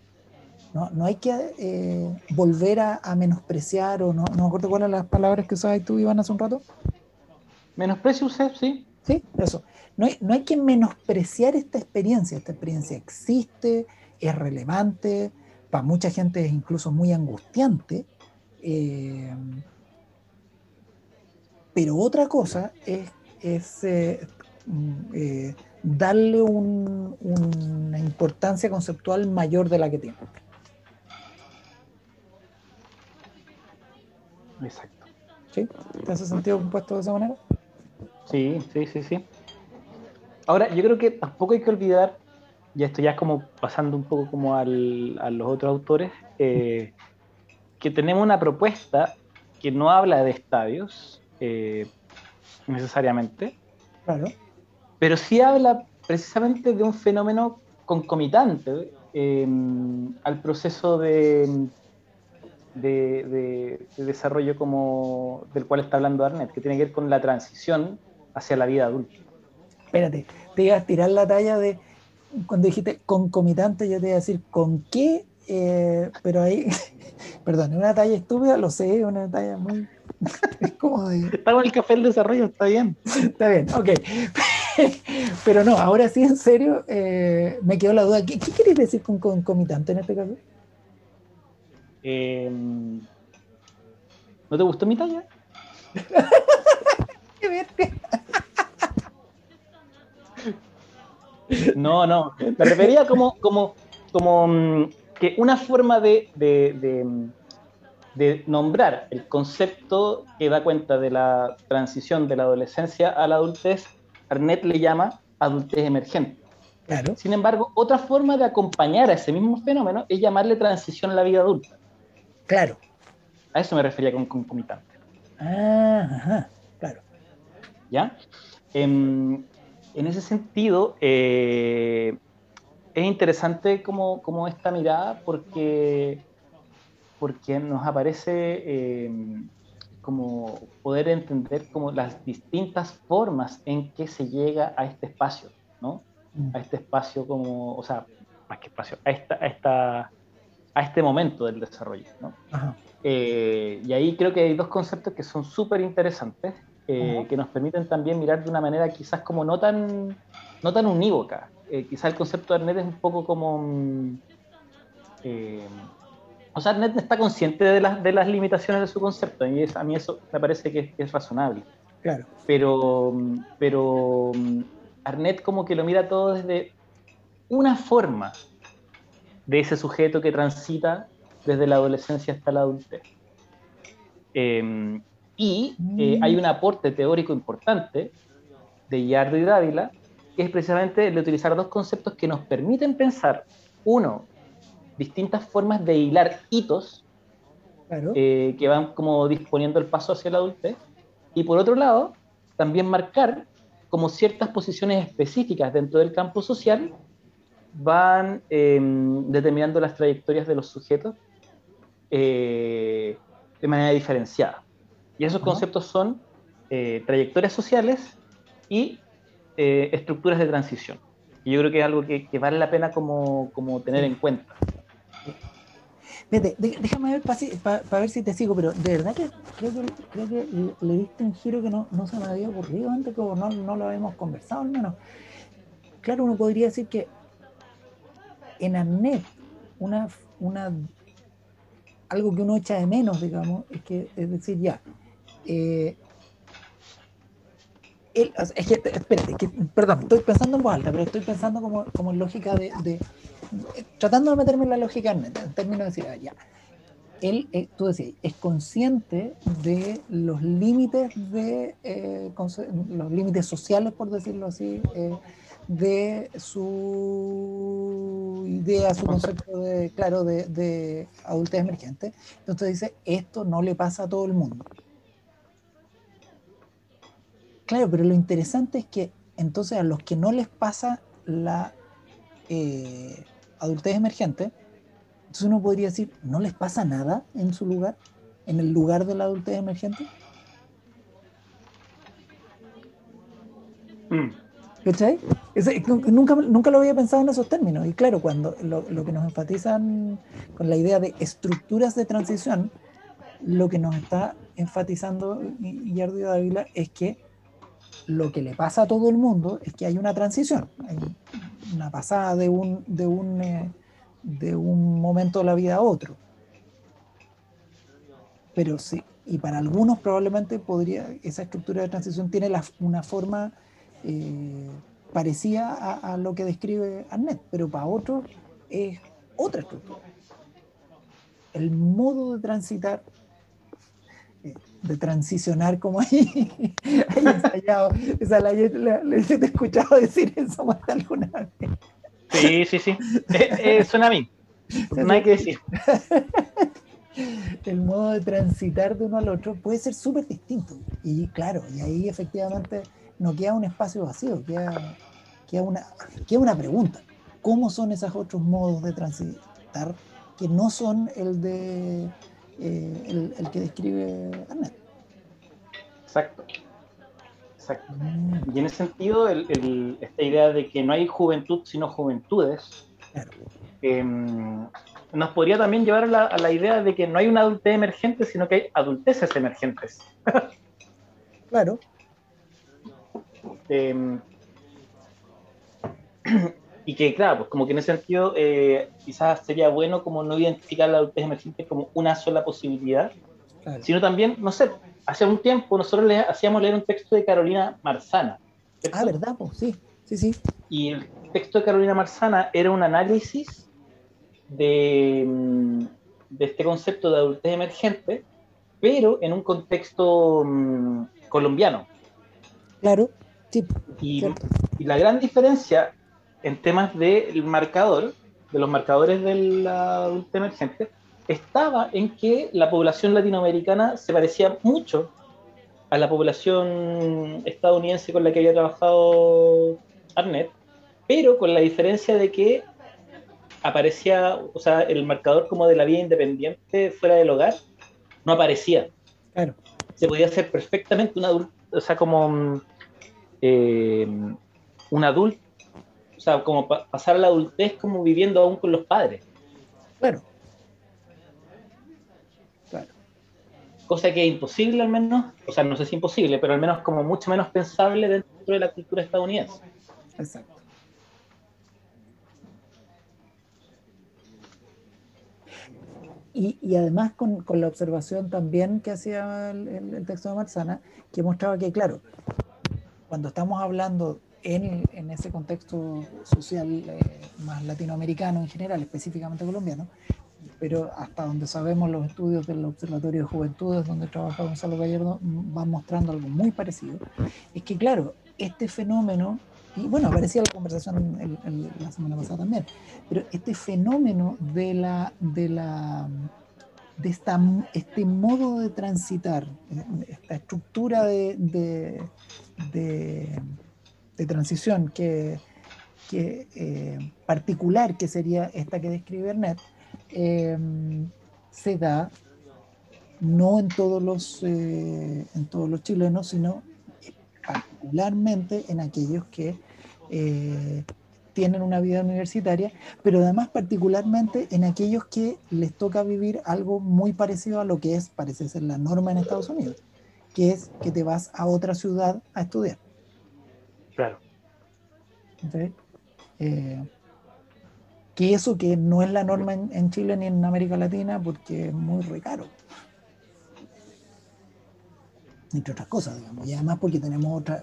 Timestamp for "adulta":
68.86-69.16, 121.40-121.80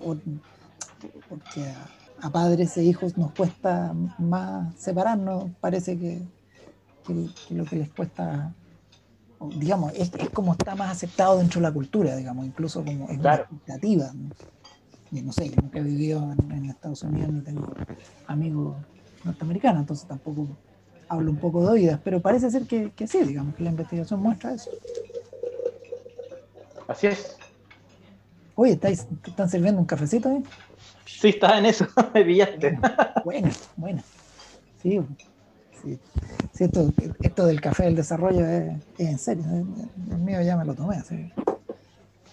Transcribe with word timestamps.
porque 1.29 1.73
a 2.21 2.31
padres 2.31 2.77
e 2.77 2.85
hijos 2.85 3.19
nos 3.19 3.33
cuesta 3.33 3.95
más 4.19 4.75
separarnos, 4.77 5.51
parece 5.61 5.99
que, 5.99 6.23
lo 7.51 7.65
que 7.65 7.77
les 7.77 7.91
cuesta, 7.91 8.55
digamos, 9.57 9.93
es, 9.95 10.11
como 10.33 10.53
está 10.53 10.75
más 10.75 10.93
aceptado 10.93 11.39
dentro 11.39 11.61
de 11.61 11.67
la 11.67 11.73
cultura, 11.73 12.15
digamos, 12.15 12.47
incluso 12.47 12.85
como 12.85 13.09
es 13.09 13.19
una 13.19 13.35
expectativa. 13.35 14.13
¿no? 14.15 14.31
No 15.21 15.33
sé, 15.33 15.51
nunca 15.61 15.79
he 15.79 15.83
vivido 15.83 16.33
en, 16.51 16.65
Estados 16.71 17.03
Unidos 17.03 17.33
ni 17.33 17.41
tengo 17.43 17.75
amigos 18.27 18.77
norteamericanos, 19.25 19.81
entonces 19.81 20.09
tampoco 20.09 20.49
hablo 21.09 21.31
un 21.31 21.37
poco 21.37 21.61
de 21.63 21.69
oídas, 21.69 22.01
pero 22.03 22.21
parece 22.21 22.51
ser 22.51 22.67
que, 22.67 22.91
sí, 23.07 23.23
digamos, 23.25 23.55
que 23.55 23.63
la 23.63 23.71
investigación 23.71 24.21
muestra 24.21 24.55
eso. 24.55 24.71
Así 26.89 27.09
es. 27.09 27.37
Oye, 28.55 28.73
¿estáis, 28.73 29.07
¿están 29.27 29.51
sirviendo 29.51 29.81
un 29.81 29.87
cafecito 29.87 30.31
ahí? 30.31 30.43
Sí, 31.05 31.29
estaba 31.29 31.59
en 31.59 31.67
eso, 31.67 31.87
me 32.15 32.25
pillaste. 32.25 32.79
Buena, 33.25 33.51
buena. 33.77 34.03
Sí, 34.83 35.01
sí. 35.83 35.99
esto, 36.59 37.47
del 37.47 37.61
café 37.61 37.85
del 37.85 37.97
desarrollo 37.97 38.47
es, 38.47 38.73
en 38.99 39.19
serio. 39.19 39.45
El 40.11 40.19
mío 40.19 40.41
ya 40.41 40.57
me 40.57 40.65
lo 40.65 40.75
tomé. 40.75 41.01
¿sí? 41.03 41.31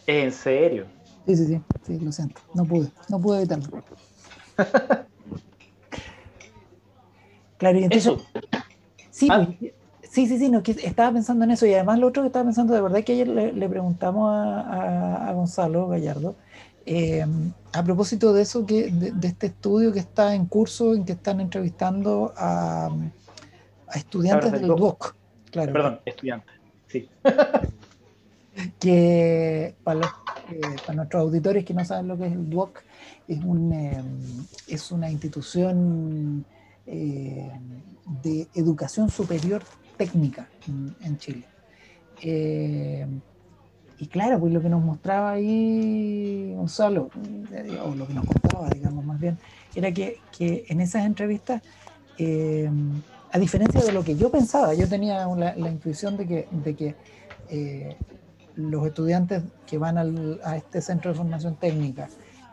¿En 0.08 0.32
serio? 0.32 0.86
Sí, 1.30 1.36
sí, 1.36 1.46
sí, 1.46 1.62
sí, 1.84 2.00
lo 2.00 2.12
siento. 2.12 2.42
No 2.56 2.66
pude, 2.66 2.90
no 3.08 3.22
pude 3.22 3.38
evitarlo. 3.38 3.84
claro, 7.60 7.78
y 7.78 7.84
entonces. 7.84 8.14
Sí, 9.12 9.28
ah. 9.30 9.48
sí, 10.02 10.26
sí, 10.26 10.40
sí, 10.40 10.50
no, 10.50 10.64
estaba 10.66 11.14
pensando 11.14 11.46
en 11.46 11.52
eso. 11.52 11.68
Y 11.68 11.76
además, 11.76 12.00
lo 12.00 12.08
otro 12.08 12.24
que 12.24 12.28
estaba 12.28 12.46
pensando, 12.46 12.74
de 12.74 12.82
verdad, 12.82 13.04
que 13.04 13.14
ayer 13.14 13.28
le, 13.28 13.70
preguntamos 13.70 14.32
a, 14.34 15.30
a 15.30 15.34
Gonzalo 15.34 15.88
Gallardo 15.88 16.36
eh, 16.88 17.24
a 17.72 17.84
propósito 17.84 18.34
de 18.34 18.42
eso, 18.42 18.66
que, 18.66 18.90
de, 18.90 19.28
este 19.28 19.46
estudio 19.46 19.94
que 19.94 20.00
está 20.00 20.34
en 20.34 20.48
curso, 20.48 20.96
en 20.96 21.06
que 21.06 21.12
están 21.12 21.40
entrevistando 21.40 22.34
a, 22.36 22.90
estudiantes 23.94 24.52
del, 24.52 24.66
DUOC. 24.66 25.16
Claro. 25.52 25.74
Perdón, 25.74 26.00
estudiantes, 26.06 26.56
sí. 26.88 27.08
que 28.80 29.76
para, 29.84 30.06
eh, 30.52 30.62
para, 30.86 30.96
nuestros 30.96 31.22
auditores 31.22 31.66
que 31.66 31.74
no 31.74 31.84
saben 31.86 32.08
lo 32.08 32.18
que 32.18 32.28
es 32.28 32.34
el 32.34 32.50
DUOC, 32.50 32.80
es, 33.28 33.44
un, 33.44 33.74
eh, 33.74 34.04
es 34.68 34.92
una 34.92 35.10
institución 35.10 36.46
de 36.86 38.48
educación 38.56 39.12
superior 39.12 39.62
técnica 39.96 40.50
en, 41.02 41.18
Chile. 41.20 41.46
Y 44.00 44.08
claro, 44.08 44.40
pues 44.40 44.54
lo 44.54 44.62
que 44.62 44.70
nos 44.70 44.82
mostraba 44.82 45.32
ahí 45.32 46.54
Gonzalo, 46.56 47.10
o 47.84 47.96
lo 47.96 48.08
que 48.08 48.14
nos 48.14 48.26
contaba, 48.26 48.70
digamos, 48.70 49.04
más 49.04 49.20
bien, 49.20 49.38
era 49.76 49.92
que, 49.92 50.20
que 50.36 50.66
en 50.70 50.80
esas 50.80 51.06
entrevistas, 51.06 51.62
eh, 52.18 52.70
a 53.32 53.38
diferencia 53.38 53.82
de 53.82 53.92
lo 53.92 54.04
que 54.04 54.16
yo 54.16 54.32
pensaba, 54.32 54.74
yo 54.74 54.88
tenía 54.88 55.28
la, 55.28 55.70
intuición 55.70 56.16
de 56.16 56.26
que, 56.26 56.48
de 56.52 56.76
que 56.76 56.96
eh, 57.50 57.98
los 58.60 58.86
estudiantes 58.86 59.44
que 59.66 59.78
van 59.78 59.98
a 60.44 60.58
este 60.58 60.82
centro 60.82 61.12
de 61.12 61.18
formación 61.18 61.56
técnica 61.56 62.10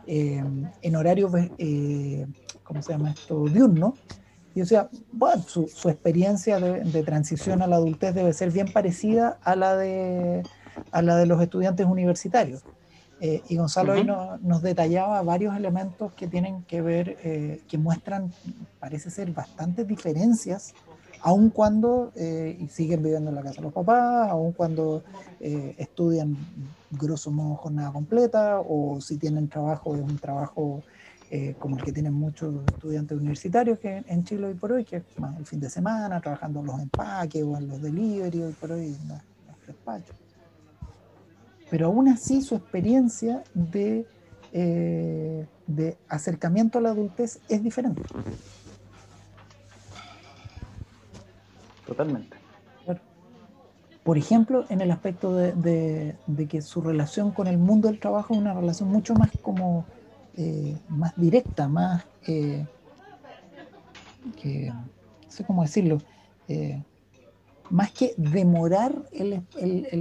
eh, 0.07 0.43
en 0.83 0.97
horario, 0.97 1.31
¿cómo 2.63 2.83
se 2.83 2.93
llama 2.93 3.11
esto?, 3.11 3.45
diurno, 3.45 3.95
y 4.55 4.63
o 4.63 4.67
sea, 4.67 4.89
bueno, 5.13 5.43
su, 5.43 5.69
su 5.69 5.91
experiencia 5.91 6.59
de, 6.59 6.81
de 6.85 7.03
transición 7.03 7.61
a 7.61 7.67
la 7.67 7.77
adultez 7.77 8.15
debe 8.15 8.33
ser 8.33 8.51
bien 8.51 8.73
parecida 8.73 9.39
a 9.43 9.55
la 9.55 9.77
de 9.77 10.43
a 10.93 11.03
la 11.03 11.17
de 11.17 11.27
los 11.27 11.41
estudiantes 11.43 11.87
universitarios. 11.87 12.63
Eh, 13.21 13.43
y 13.49 13.57
Gonzalo 13.57 13.95
ahí 13.95 14.07
nos 14.43 14.61
detallaba 14.61 15.23
varios 15.23 15.57
elementos 15.57 16.13
que 16.13 16.27
tienen 16.27 16.65
que 16.65 16.83
ver, 16.83 17.17
eh, 17.25 17.63
que 17.67 17.79
muestran, 17.79 18.31
parece 18.79 19.11
ser, 19.11 19.31
bastantes 19.33 19.87
diferencias, 19.87 20.75
aun 21.27 21.51
cuando 21.51 22.13
eh, 22.15 22.67
siguen 22.71 23.03
viviendo 23.03 23.31
en 23.31 23.37
la 23.37 23.43
casa 23.43 23.57
de 23.57 23.63
los 23.63 23.73
papás, 23.73 24.31
aun 24.31 24.53
cuando 24.53 25.03
estudian 25.41 26.37
grosso 26.91 27.31
modo 27.31 27.57
jornada 27.57 27.93
completa, 27.93 28.61
o 28.61 29.01
si 29.01 29.19
tienen 29.19 29.49
trabajo, 29.49 29.95
es 29.95 30.03
un 30.03 30.19
trabajo 30.19 30.83
como 31.59 31.77
el 31.77 31.83
que 31.83 31.93
tienen 31.93 32.15
muchos 32.15 32.55
estudiantes 32.67 33.19
universitarios 33.19 33.79
que 33.79 34.05
en 34.07 34.25
Chile 34.25 34.47
hoy 34.47 34.55
por 34.55 34.73
hoy, 34.73 34.85
que 34.85 34.97
es 34.97 35.05
más 35.19 35.37
el 35.37 35.45
fin 35.45 35.61
de 35.61 35.69
semana, 35.69 36.21
trabajando 36.21 36.61
en 36.61 36.67
los 36.67 36.81
empaques 36.81 37.43
o 37.43 37.57
en 37.57 37.69
los 37.69 37.83
delivery 37.83 38.43
hoy 38.43 38.53
por 38.53 38.73
hoy 38.73 38.97
los 39.09 39.67
despachos 39.67 40.17
pero 41.71 41.87
aún 41.87 42.09
así 42.09 42.43
su 42.43 42.55
experiencia 42.55 43.43
eh, 44.53 45.47
de 45.67 45.97
acercamiento 46.09 46.79
a 46.79 46.83
la 46.83 46.91
adultez 46.91 47.41
es 47.49 47.63
diferente. 47.63 48.03
Totalmente. 51.87 52.37
Por 54.03 54.19
ejemplo, 54.19 54.67
en 54.69 54.81
el 54.81 54.93
aspecto 54.93 55.35
de, 55.35 56.15
que 56.49 56.63
su 56.63 56.81
relación 56.81 57.33
con 57.33 57.49
el 57.49 57.59
mundo 57.59 57.89
del 57.89 57.99
trabajo 57.99 58.35
es 58.35 58.41
una 58.41 58.55
relación 58.55 58.89
mucho 58.89 59.15
más 59.15 59.31
como 59.43 59.85
eh, 60.37 60.79
más 60.89 61.13
directa, 61.17 61.67
más 61.67 62.05
eh, 62.29 62.65
que, 64.41 64.71
no 64.71 65.31
sé 65.31 65.45
cómo 65.45 65.63
decirlo, 65.63 65.99
más 67.71 67.91
que 67.93 68.15
demorar 68.17 68.95
el, 69.13 69.43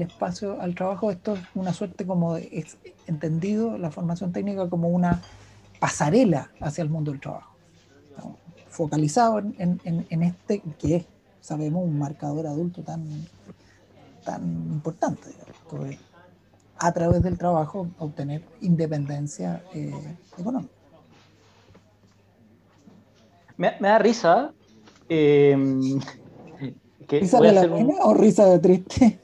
espacio 0.01 0.61
al 0.61 0.75
trabajo, 0.75 1.11
esto 1.11 1.33
es 1.33 1.41
una 1.55 1.73
suerte 1.73 2.05
como, 2.05 2.37
es 2.37 2.77
entendido 3.07 3.77
la 3.77 3.91
formación 3.91 4.31
técnica 4.31 4.69
como 4.69 4.89
una 4.89 5.21
pasarela 5.79 6.51
hacia 6.59 6.83
el 6.83 6.89
mundo 6.89 7.11
del 7.11 7.21
trabajo, 7.21 7.55
focalizado 8.69 9.39
en, 9.39 10.23
este 10.23 10.61
que 10.79 10.95
es, 10.97 11.05
sabemos, 11.45 11.83
un 11.83 11.99
marcador 11.99 12.47
adulto 12.47 12.81
tan, 12.81 13.05
tan 14.23 14.43
importante. 14.71 15.29
a 16.77 16.91
través 16.91 17.21
del 17.21 17.37
trabajo 17.37 17.87
obtener 17.99 18.41
independencia 18.61 19.63
eh, 19.73 19.93
económica. 20.37 20.73
Me, 23.57 23.77
da 23.79 23.99
risa. 23.99 24.53
Em, 25.07 25.99
¿Risa 27.07 27.39
de 27.39 27.51
la 27.53 27.61
pena 27.61 27.93
o 28.03 28.13
risa 28.15 28.45
de 28.47 28.59
triste? 28.59 29.19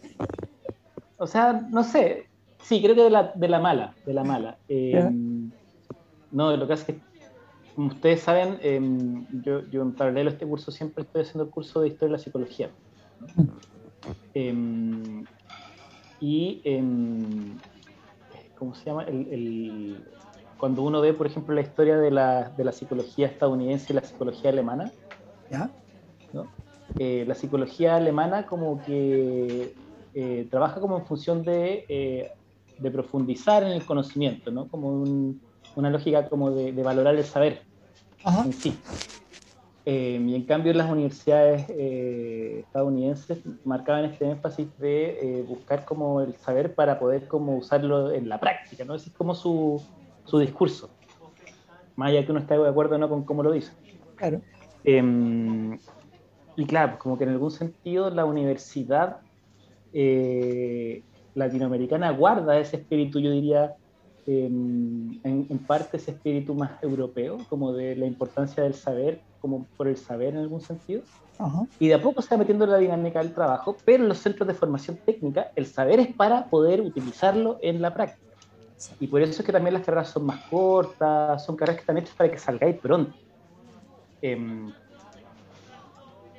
O 1.17 1.25
sea, 1.25 1.53
no 1.53 1.83
sé. 1.83 2.27
Sí, 2.63 2.81
creo 2.81 2.95
que 2.95 3.03
de 3.03 3.09
la, 3.09 3.31
de 3.33 3.47
la 3.47 3.59
mala, 3.59 3.95
de 4.05 4.13
la 4.13 4.23
mala. 4.23 4.57
Em, 4.67 5.51
no, 6.31 6.55
lo 6.55 6.67
que 6.67 6.73
hace 6.73 6.83
es 6.83 6.97
que, 6.99 7.10
como 7.81 7.93
ustedes 7.95 8.21
saben, 8.21 8.59
em, 8.61 9.25
yo, 9.41 9.67
yo, 9.71 9.81
en 9.81 9.93
paralelo 9.93 10.29
a 10.29 10.33
este 10.33 10.45
curso 10.45 10.69
siempre 10.69 11.03
estoy 11.03 11.23
haciendo 11.23 11.45
el 11.45 11.49
curso 11.49 11.81
de 11.81 11.87
Historia 11.87 12.09
de 12.09 12.11
la 12.11 12.23
Psicología. 12.23 12.69
Mm. 14.35 15.23
y, 16.19 16.61
¿cómo 18.55 18.75
se 18.75 18.85
llama? 18.85 19.03
el, 19.05 20.05
cuando 20.57 20.83
uno 20.83 21.01
ve, 21.01 21.15
por 21.15 21.25
ejemplo, 21.25 21.55
la 21.55 21.61
historia 21.61 21.97
de 21.97 22.11
la, 22.11 22.49
de 22.49 22.63
la 22.63 22.71
psicología 22.71 23.25
estadounidense 23.25 23.93
y 23.93 23.95
la 23.95 24.03
psicología 24.03 24.51
alemana, 24.51 24.91
eh, 26.99 27.25
la 27.27 27.33
psicología 27.33 27.95
alemana 27.95 28.45
como 28.45 28.83
que 28.83 29.73
eh, 30.13 30.47
trabaja 30.51 30.79
como 30.79 30.99
en 30.99 31.05
función 31.07 31.41
de, 31.41 31.85
eh, 31.89 32.31
de, 32.77 32.91
profundizar 32.91 33.63
en 33.63 33.71
el 33.71 33.83
conocimiento, 33.85 34.51
¿no? 34.51 34.67
como 34.67 35.03
una 35.75 35.89
lógica 35.89 36.27
como 36.29 36.51
de, 36.51 36.71
valorar 36.83 37.15
el 37.15 37.23
saber 37.23 37.70
en 38.25 38.53
sí. 38.53 38.77
y 39.85 40.35
en 40.35 40.45
cambio 40.45 40.73
las 40.73 40.89
universidades 40.89 41.69
estadounidenses 41.69 43.39
marcaban 43.65 44.05
este 44.05 44.29
énfasis 44.29 44.67
de 44.77 45.43
buscar 45.47 45.85
como 45.85 46.21
el 46.21 46.35
saber 46.35 46.75
para 46.75 46.99
poder 46.99 47.27
como 47.27 47.57
usarlo 47.57 48.11
en 48.11 48.29
la 48.29 48.39
práctica, 48.39 48.85
¿no? 48.85 48.95
es 48.95 49.09
como 49.11 49.35
su, 49.35 49.81
su 50.25 50.39
discurso, 50.39 50.89
más 51.95 52.09
allá 52.09 52.25
que 52.25 52.31
uno 52.31 52.41
esté 52.41 52.57
de 52.57 52.69
acuerdo 52.69 52.95
o 52.95 52.97
no 52.97 53.09
con 53.09 53.23
cómo 53.23 53.43
lo 53.43 53.51
dice. 53.51 53.71
Claro. 54.15 54.41
Em, 54.83 55.77
y 56.55 56.65
claro, 56.65 56.97
como 56.99 57.17
que 57.17 57.23
en 57.23 57.31
algún 57.31 57.51
sentido 57.51 58.09
la 58.09 58.25
universidad 58.25 59.17
eh, 59.93 61.03
latinoamericana 61.33 62.11
guarda 62.11 62.59
ese 62.59 62.77
espíritu, 62.77 63.19
yo 63.19 63.31
diría, 63.31 63.75
en, 64.25 65.65
parte 65.67 65.97
ese 65.97 66.11
espíritu 66.11 66.53
más 66.53 66.81
europeo, 66.83 67.37
como 67.49 67.73
de 67.73 67.95
la 67.95 68.05
importancia 68.05 68.63
del 68.63 68.73
saber, 68.73 69.21
como 69.39 69.67
por 69.77 69.87
el 69.87 69.97
saber 69.97 70.29
en 70.33 70.41
algún 70.41 70.61
sentido. 70.61 71.03
Y 71.79 71.87
de 71.87 71.95
a 71.95 72.01
poco 72.01 72.21
se 72.21 72.35
va 72.35 72.39
metiendo 72.39 72.65
en 72.65 72.71
la 72.71 72.77
dinámica 72.77 73.19
del 73.19 73.33
trabajo, 73.33 73.75
pero 73.83 74.03
en 74.03 74.09
los 74.09 74.19
centros 74.19 74.47
de 74.47 74.53
formación 74.53 74.99
técnica 75.03 75.51
el 75.55 75.65
saber 75.65 75.99
es 75.99 76.15
para 76.15 76.49
poder 76.49 76.81
utilizarlo 76.81 77.57
en 77.61 77.81
la 77.81 77.93
práctica. 77.93 78.35
Y 78.99 79.07
por 79.07 79.21
eso 79.21 79.41
es 79.41 79.45
que 79.45 79.51
también 79.51 79.73
las 79.73 79.83
carreras 79.83 80.09
son 80.09 80.25
más 80.25 80.43
cortas, 80.49 81.43
son 81.43 81.55
carreras 81.55 81.77
que 81.77 81.81
están 81.81 81.97
hechas 81.97 82.15
para 82.15 82.31
que 82.31 82.37
salgáis 82.37 82.79
pronto. 82.79 83.17
Em, 84.21 84.71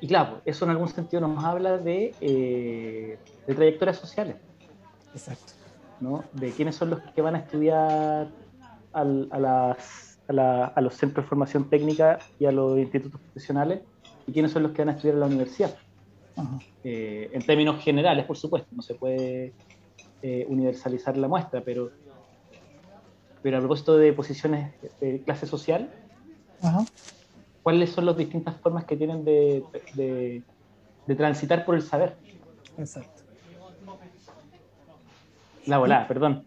y 0.00 0.06
claro, 0.08 0.40
eso 0.44 0.64
en 0.64 0.70
algún 0.72 0.88
sentido 0.88 1.20
nos 1.20 1.44
habla 1.44 1.78
de, 1.78 2.14
eh, 2.20 3.18
de 3.46 3.54
trayectorias 3.54 3.96
sociales. 3.96 4.36
Exacto. 5.14 5.61
¿No? 6.02 6.24
De 6.32 6.50
quiénes 6.50 6.76
son 6.76 6.90
los 6.90 7.00
que 7.00 7.22
van 7.22 7.36
a 7.36 7.38
estudiar 7.38 8.28
a, 8.92 9.04
las, 9.04 10.18
a, 10.28 10.80
los 10.80 10.94
centros 10.94 11.24
de 11.24 11.28
formación 11.28 11.70
técnica 11.70 12.18
y 12.38 12.44
a 12.46 12.52
los 12.52 12.78
institutos 12.78 13.20
profesionales 13.20 13.80
y 14.26 14.32
quiénes 14.32 14.52
son 14.52 14.64
los 14.64 14.72
que 14.72 14.82
van 14.82 14.90
a 14.90 14.92
estudiar 14.92 15.14
en 15.14 15.20
la 15.20 15.26
universidad. 15.26 15.74
Eh, 16.84 17.30
en 17.32 17.42
términos 17.46 17.82
generales, 17.82 18.26
por 18.26 18.36
supuesto, 18.36 18.68
no 18.74 18.82
se 18.82 18.94
puede 18.94 19.52
eh, 20.22 20.44
universalizar 20.48 21.16
la 21.16 21.28
muestra, 21.28 21.62
pero 21.64 21.90
pero 23.42 23.56
a 23.56 23.60
propósito 23.60 23.96
de 23.96 24.12
posiciones 24.12 24.72
de 25.00 25.20
clase 25.22 25.46
social, 25.46 25.92
¿cuáles 27.62 27.90
son 27.90 28.06
las 28.06 28.16
distintas 28.16 28.56
formas 28.60 28.84
que 28.84 28.96
tienen 28.96 29.24
de, 29.24 30.42
transitar 31.16 31.64
por 31.64 31.74
el 31.74 31.82
saber? 31.82 32.16
Exacto. 32.78 33.21
La 35.66 35.78
volada, 35.78 36.08
perdón. 36.08 36.44